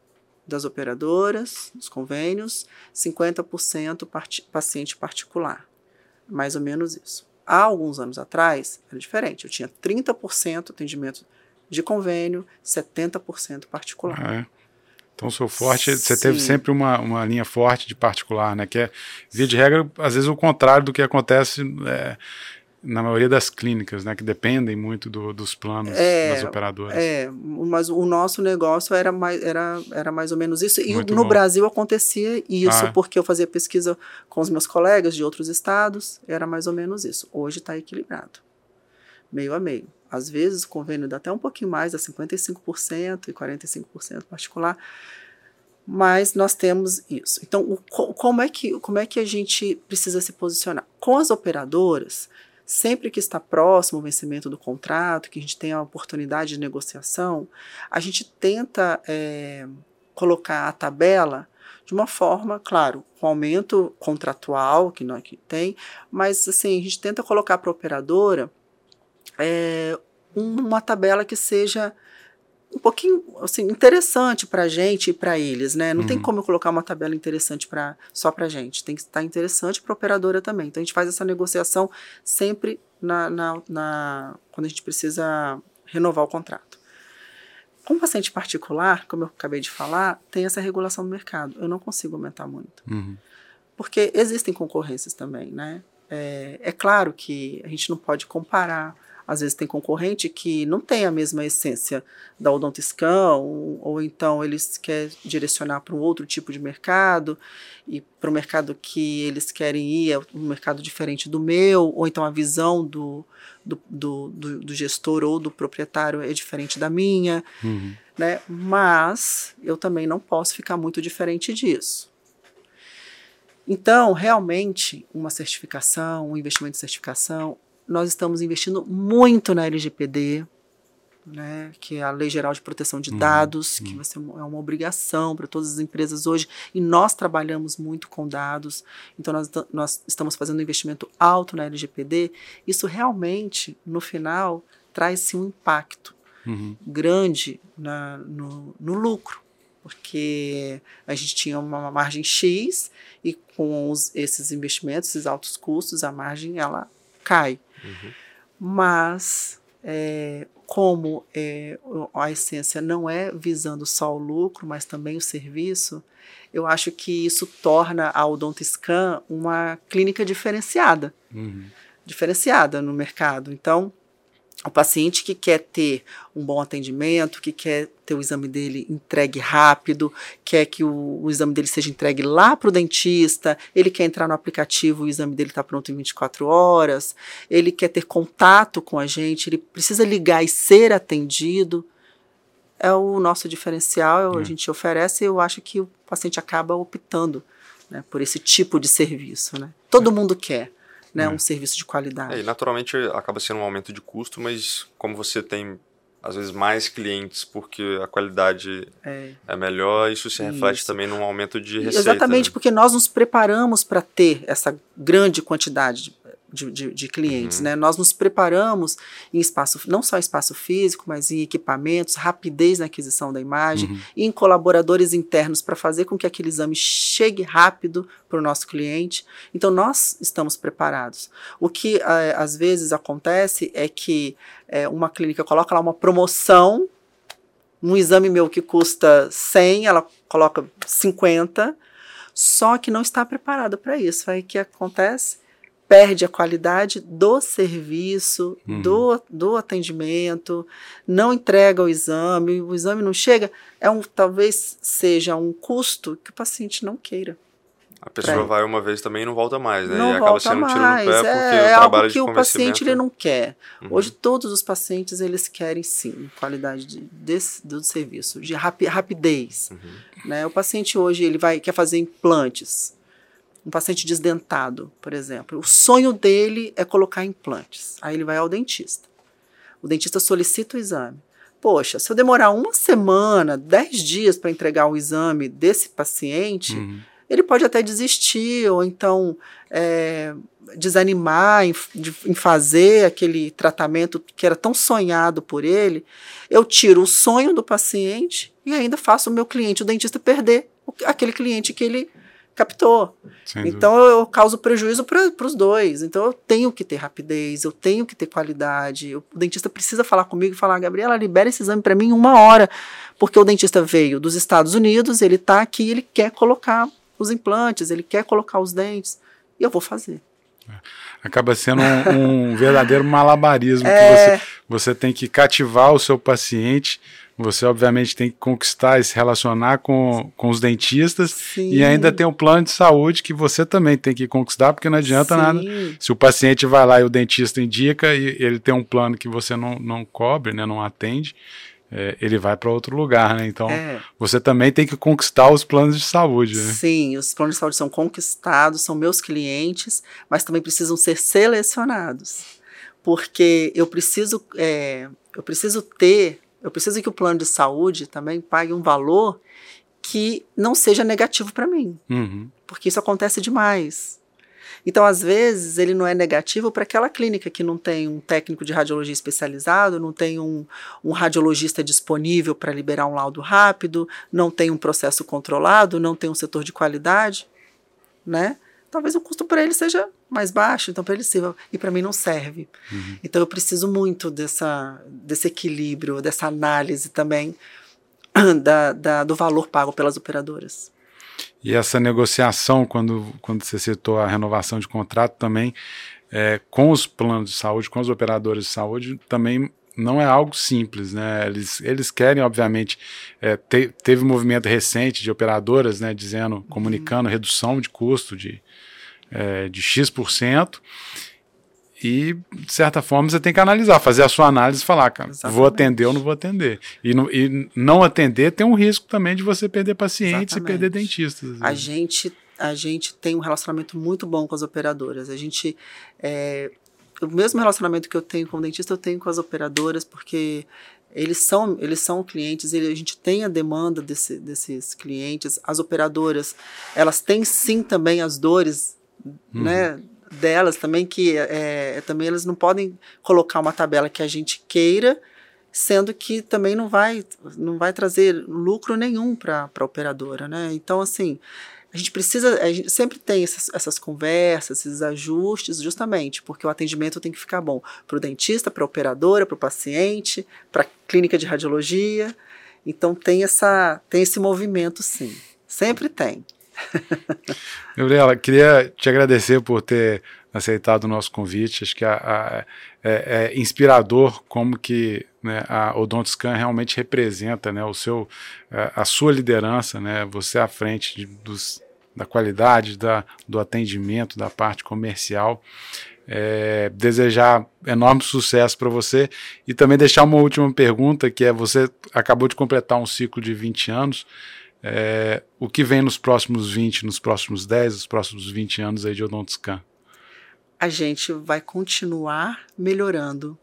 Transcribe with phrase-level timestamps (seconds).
[0.47, 5.67] das operadoras, dos convênios, 50% part paciente particular.
[6.27, 7.27] Mais ou menos isso.
[7.45, 9.45] Há alguns anos atrás, era diferente.
[9.45, 11.25] Eu tinha 30% atendimento
[11.69, 14.21] de convênio, 70% particular.
[14.21, 14.45] Ah, é.
[15.17, 18.67] Então, seu forte, você teve sempre uma, uma linha forte de particular, né?
[18.67, 18.91] Que é,
[19.31, 22.15] via de regra, às vezes o contrário do que acontece é,
[22.89, 26.95] na maioria das clínicas, né, que dependem muito do, dos planos É, das operadoras.
[26.97, 30.79] É, mas o nosso negócio era mais, era, era mais ou menos isso.
[30.79, 31.29] E Muito no bom.
[31.29, 32.91] Brasil acontecia isso, Ah.
[32.93, 33.97] porque eu fazia pesquisa
[34.29, 37.27] com os meus colegas de outros estados, era mais ou menos isso.
[37.33, 38.39] Hoje está equilibrado,
[39.31, 39.85] meio a meio.
[40.09, 44.77] Às vezes o convênio dá até um pouquinho mais, dá 55% e 45% particular,
[45.85, 47.39] mas nós temos isso.
[47.43, 50.85] Então, o co- como, é que, como é que a gente precisa se posicionar?
[50.99, 52.29] Com as operadoras,
[52.67, 56.59] sempre que está próximo o vencimento do contrato, que a gente tem a oportunidade de
[56.59, 57.47] negociação,
[57.89, 59.65] a gente tenta é,
[60.13, 61.47] colocar a tabela
[61.85, 65.77] de uma forma, claro, com aumento contratual que nós que tem,
[66.11, 68.51] mas assim, a gente tenta colocar para a operadora
[69.39, 69.97] é,
[70.35, 71.95] uma tabela que seja
[72.75, 75.93] um pouquinho assim, interessante para a gente e para eles, né?
[75.93, 76.21] Não tem Uhum.
[76.23, 79.81] como eu colocar uma tabela interessante pra, só para a gente, tem que estar interessante
[79.81, 80.67] para a operadora também.
[80.67, 81.89] Então a gente faz essa negociação
[82.23, 86.77] sempre na, na, na- quando a gente precisa renovar o contrato.
[87.85, 91.55] Com paciente particular, como eu acabei de falar, tem essa regulação do mercado.
[91.59, 93.15] Eu não consigo aumentar muito Uhum.
[93.77, 95.81] porque existem concorrências também, né?
[96.09, 98.95] É, é claro que a gente não pode comparar.
[99.27, 102.01] Às vezes tem concorrente que não tem a mesma essência
[102.39, 107.37] da Odontiscan, ou, ou então eles querem direcionar para um outro tipo de mercado,
[107.85, 112.07] e para o mercado que eles querem ir é um mercado diferente do meu, ou
[112.07, 113.25] então a visão do,
[113.65, 117.93] do, do, do- do gestor ou do proprietário é diferente da minha Uhum.
[118.17, 118.39] né?
[118.47, 122.09] Mas eu também não posso ficar muito diferente disso.
[123.67, 127.57] Então, realmente, uma certificação, um investimento de certificação,
[127.87, 130.45] nós estamos investindo muito na LGPD,
[131.25, 133.95] né, que é a Lei Geral de Proteção de Uhum, Dados, que uhum.
[133.97, 138.27] vai ser é uma obrigação para todas as empresas hoje, e nós trabalhamos muito com
[138.27, 138.83] dados,
[139.19, 142.31] então nós, nós estamos fazendo um investimento alto na LGPD.
[142.65, 144.63] Isso realmente, no final,
[144.93, 146.15] traz-se um impacto
[146.45, 146.77] Uhum.
[146.81, 149.41] grande na, no, no lucro,
[149.83, 152.89] porque a gente tinha uma margem X
[153.21, 156.89] e com os- esses investimentos, esses altos custos, a margem ela
[157.27, 157.59] cai.
[157.83, 158.11] Uhum.
[158.59, 161.77] Mas é, como é,
[162.13, 166.03] a essência não é visando só o lucro, mas também o serviço,
[166.53, 171.65] eu acho que isso torna a Odontiscan uma clínica diferenciada Uhum.
[172.05, 173.51] diferenciada no mercado.
[173.51, 173.91] Então,
[174.65, 176.03] o paciente que quer ter
[176.35, 180.11] um bom atendimento, que quer ter o exame dele entregue rápido,
[180.43, 184.27] quer que o, o exame dele seja entregue lá para o dentista, ele quer entrar
[184.27, 187.15] no aplicativo, o exame dele está pronto em 24 horas,
[187.49, 191.85] ele quer ter contato com a gente, ele precisa ligar e ser atendido.
[192.79, 194.43] É o nosso diferencial, é a É.
[194.45, 197.43] gente oferece e eu acho que o paciente acaba optando
[197.89, 199.59] né, por esse tipo de serviço.
[199.59, 199.69] Né?
[199.89, 200.71] Todo mundo quer
[201.17, 201.29] né, É.
[201.29, 202.35] um serviço de qualidade.
[202.35, 205.79] É, e naturalmente acaba sendo um aumento de custo, mas como você tem
[206.21, 209.31] às vezes mais clientes porque a qualidade É.
[209.47, 210.87] é melhor, isso se reflete Isso.
[210.87, 211.99] também num aumento de receita.
[212.11, 212.53] Exatamente, né?
[212.53, 216.15] porque nós nos preparamos para ter essa grande quantidade
[216.65, 217.63] de, de, de clientes, Uhum.
[217.65, 217.75] né?
[217.75, 218.97] Nós nos preparamos
[219.33, 223.99] em espaço, não só espaço físico, mas em equipamentos, rapidez na aquisição da imagem, Uhum.
[224.17, 229.25] em colaboradores internos para fazer com que aquele exame chegue rápido para o nosso cliente.
[229.53, 231.29] Então nós estamos preparados.
[231.59, 234.35] O que eh, às vezes acontece é que
[234.67, 236.87] eh, uma clínica coloca lá uma promoção
[237.81, 241.77] um exame meu que custa 100, ela coloca 50,
[242.33, 244.29] só que não está preparada para isso.
[244.31, 245.37] Aí o que acontece?
[245.87, 248.81] Perde a qualidade do serviço, Uhum.
[248.81, 250.67] do, do atendimento,
[251.07, 253.49] não entrega o exame, o exame não chega.
[253.79, 257.37] É um, talvez seja um custo que o paciente não queira.
[258.01, 259.97] A pessoa vai uma vez também e não volta mais, né?
[259.97, 261.05] Não e acaba volta sendo um tiro no mais.
[261.09, 263.55] pé porque é, o é algo que o paciente ele não quer.
[263.81, 263.87] Uhum.
[263.91, 269.69] Hoje todos os pacientes eles querem sim qualidade de, desse, do serviço, de rapi- rapidez.
[269.71, 269.77] Uhum.
[270.25, 270.45] Né?
[270.45, 272.95] O paciente hoje ele vai quer fazer implantes.
[273.67, 277.97] Um paciente desdentado, por exemplo, o sonho dele é colocar implantes.
[278.01, 279.09] Aí ele vai ao dentista.
[279.83, 281.17] O dentista solicita o exame.
[281.59, 286.99] Poxa, se eu demorar uma semana, dez dias para entregar o exame desse paciente, Uhum.
[287.29, 289.35] ele pode até desistir ou então
[289.69, 290.33] é,
[290.77, 296.05] desanimar em, de- em fazer aquele tratamento que era tão sonhado por ele.
[296.49, 300.69] Eu tiro o sonho do paciente e ainda faço o meu cliente, o dentista, perder
[301.03, 302.09] aquele cliente que ele
[302.57, 303.15] captou.
[303.45, 303.77] Sem dúvida.
[303.77, 306.01] Então eu, eu causo prejuízo para os dois.
[306.01, 309.15] Então eu tenho que ter rapidez, eu tenho que ter qualidade.
[309.15, 312.39] O dentista precisa falar comigo e falar: Gabriela, libera esse exame para mim em uma
[312.39, 312.67] hora.
[313.19, 316.89] Porque o dentista veio dos Estados Unidos, ele está aqui, ele quer colocar
[317.19, 319.19] os implantes, ele quer colocar os dentes.
[319.59, 320.19] E eu vou fazer.
[321.23, 324.37] Acaba sendo um, um verdadeiro malabarismo é...
[324.37, 326.99] que você, você tem que cativar o seu paciente
[327.37, 331.71] você, obviamente, tem que conquistar e se relacionar com, com os dentistas Sim.
[331.71, 334.97] e ainda tem um plano de saúde que você também tem que conquistar, porque não
[334.97, 335.41] adianta Sim.
[335.41, 335.61] nada.
[335.99, 339.29] Se o paciente vai lá e o dentista indica e ele tem um plano que
[339.29, 341.35] você não, não cobre, né, não atende,
[341.91, 343.47] é, ele vai para outro lugar, né?
[343.47, 344.01] Então, é.
[344.17, 346.55] você também tem que conquistar os planos de saúde.
[346.55, 346.73] Né?
[346.73, 352.43] Sim, os planos de saúde são conquistados, são meus clientes, mas também precisam ser selecionados,
[353.03, 358.41] porque eu preciso, é, eu preciso ter eu preciso que o plano de saúde também
[358.41, 359.39] pague um valor
[360.01, 362.49] que não seja negativo para mim, uhum.
[362.65, 364.19] porque isso acontece demais.
[364.85, 368.63] Então, às vezes, ele não é negativo para aquela clínica que não tem um técnico
[368.63, 370.65] de radiologia especializado, não tem um,
[371.03, 376.29] um radiologista disponível para liberar um laudo rápido, não tem um processo controlado, não tem
[376.29, 377.47] um setor de qualidade,
[378.25, 378.57] né?
[378.89, 382.01] Talvez o custo para ele seja mais baixo, então para ele sirva e para mim
[382.01, 382.67] não serve.
[382.91, 383.17] Uhum.
[383.23, 387.55] Então eu preciso muito dessa, desse equilíbrio, dessa análise também
[388.61, 390.91] da, da, do valor pago pelas operadoras.
[391.63, 395.73] E essa negociação, quando, quando você citou a renovação de contrato também,
[396.31, 400.55] é, com os planos de saúde, com os operadores de saúde, também não é algo
[400.55, 401.47] simples, né?
[401.47, 402.99] Eles, eles querem, obviamente,
[403.41, 407.31] é, te, teve um movimento recente de operadoras, né, dizendo, comunicando uhum.
[407.33, 408.61] redução de custo de
[409.31, 410.81] é, de X%,
[412.03, 415.31] e, de certa forma, você tem que analisar, fazer a sua análise e falar, cara,
[415.31, 415.57] Exatamente.
[415.57, 416.79] vou atender ou não vou atender.
[417.03, 420.63] E, no, e, não atender tem um risco também de você perder pacientes Exatamente.
[420.63, 421.61] e perder dentistas.
[421.61, 425.29] A gente, a gente tem um relacionamento muito bom com as operadoras.
[425.29, 425.75] A gente.
[426.19, 426.69] É,
[427.19, 430.67] o mesmo relacionamento que eu tenho com o dentista, eu tenho com as operadoras, porque
[431.15, 435.59] eles são, eles são clientes, ele, a gente tem a demanda desse, desses clientes.
[435.63, 436.55] As operadoras,
[436.95, 439.63] elas têm sim também as dores uhum.
[439.63, 439.99] né,
[440.31, 445.19] delas também, que é, também elas não podem colocar uma tabela que a gente queira,
[445.71, 447.23] sendo que também não vai,
[447.55, 450.47] não vai trazer lucro nenhum para a operadora.
[450.47, 450.69] Né?
[450.73, 451.39] Então, assim,
[451.93, 456.69] a gente precisa, a gente sempre tem essas, essas conversas, esses ajustes, justamente porque o
[456.69, 460.83] atendimento tem que ficar bom para o dentista, para a operadora, para o paciente, para
[460.83, 462.35] a clínica de radiologia.
[462.85, 465.35] Então tem essa, tem esse movimento, sim.
[465.67, 466.45] Sempre tem.
[467.95, 470.21] Gabriela, queria te agradecer por ter
[470.53, 471.83] aceitado o nosso convite.
[471.83, 472.65] Acho que a, a,
[473.03, 478.27] é, é, inspirador como que né, a Odontoscan realmente representa né, o seu,
[478.71, 481.81] a, a sua liderança, né, você à frente de, dos,
[482.15, 485.61] da qualidade, da, do atendimento, da parte comercial.
[486.29, 489.29] É, desejar enorme sucesso para você
[489.65, 493.53] e também deixar uma última pergunta que é você acabou de completar um ciclo de
[493.53, 494.27] 20 anos
[494.93, 499.13] é, o que vem nos próximos 20, nos próximos 10, nos próximos 20 anos aí
[499.13, 499.81] de Odontscan?
[500.79, 503.57] A gente vai continuar melhorando,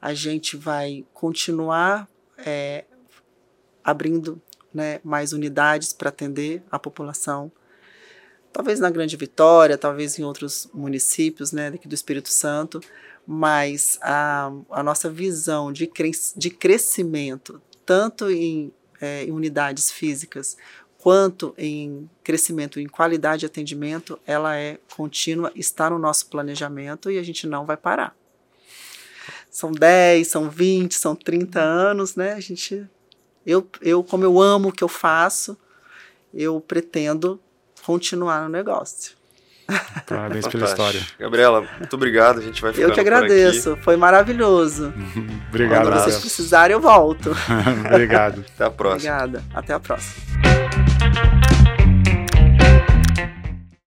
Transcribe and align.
a 0.00 0.14
gente 0.14 0.56
vai 0.56 1.04
continuar 1.12 2.08
é, 2.38 2.84
abrindo 3.82 4.40
né, 4.72 5.00
mais 5.04 5.32
unidades 5.32 5.92
para 5.92 6.08
atender 6.08 6.62
a 6.70 6.78
população. 6.78 7.50
Talvez 8.52 8.78
na 8.80 8.90
Grande 8.90 9.16
Vitória, 9.16 9.78
talvez 9.78 10.18
em 10.18 10.24
outros 10.24 10.68
municípios 10.72 11.52
né, 11.52 11.70
daqui 11.70 11.88
do 11.88 11.94
Espírito 11.94 12.28
Santo, 12.28 12.80
mas 13.26 13.98
a, 14.02 14.52
a 14.70 14.82
nossa 14.82 15.08
visão 15.10 15.72
de, 15.72 15.90
de 16.36 16.50
crescimento, 16.50 17.60
tanto 17.84 18.30
em 18.30 18.72
é, 19.02 19.24
em 19.24 19.32
unidades 19.32 19.90
físicas, 19.90 20.56
quanto 20.96 21.52
em 21.58 22.08
crescimento 22.22 22.78
em 22.78 22.86
qualidade 22.86 23.40
de 23.40 23.46
atendimento, 23.46 24.18
ela 24.24 24.56
é 24.56 24.78
contínua, 24.94 25.50
está 25.56 25.90
no 25.90 25.98
nosso 25.98 26.28
planejamento 26.28 27.10
e 27.10 27.18
a 27.18 27.22
gente 27.24 27.44
não 27.44 27.66
vai 27.66 27.76
parar. 27.76 28.16
São 29.50 29.72
10, 29.72 30.28
são 30.28 30.48
20, 30.48 30.94
são 30.94 31.16
30 31.16 31.60
anos, 31.60 32.14
né? 32.14 32.34
A 32.34 32.40
gente 32.40 32.88
eu, 33.44 33.68
eu 33.80 34.04
como 34.04 34.22
eu 34.22 34.40
amo 34.40 34.68
o 34.68 34.72
que 34.72 34.84
eu 34.84 34.88
faço, 34.88 35.58
eu 36.32 36.60
pretendo 36.60 37.40
continuar 37.84 38.44
no 38.44 38.48
negócio. 38.48 39.16
Parabéns 40.06 40.46
pela 40.46 40.64
história. 40.64 41.00
Gabriela, 41.18 41.64
muito 41.78 41.94
obrigado. 41.94 42.38
A 42.38 42.42
gente 42.42 42.60
vai 42.60 42.72
Eu 42.76 42.92
que 42.92 43.00
agradeço. 43.00 43.76
Foi 43.82 43.96
maravilhoso. 43.96 44.92
obrigado. 45.48 45.84
Quando 45.84 46.00
vocês 46.00 46.18
precisarem, 46.18 46.74
eu 46.74 46.80
volto. 46.80 47.34
obrigado. 47.86 48.44
Até 48.54 48.64
a 48.64 48.70
próxima. 48.70 49.14
Obrigada. 49.14 49.44
Até 49.54 49.74
a 49.74 49.80
próxima. 49.80 51.51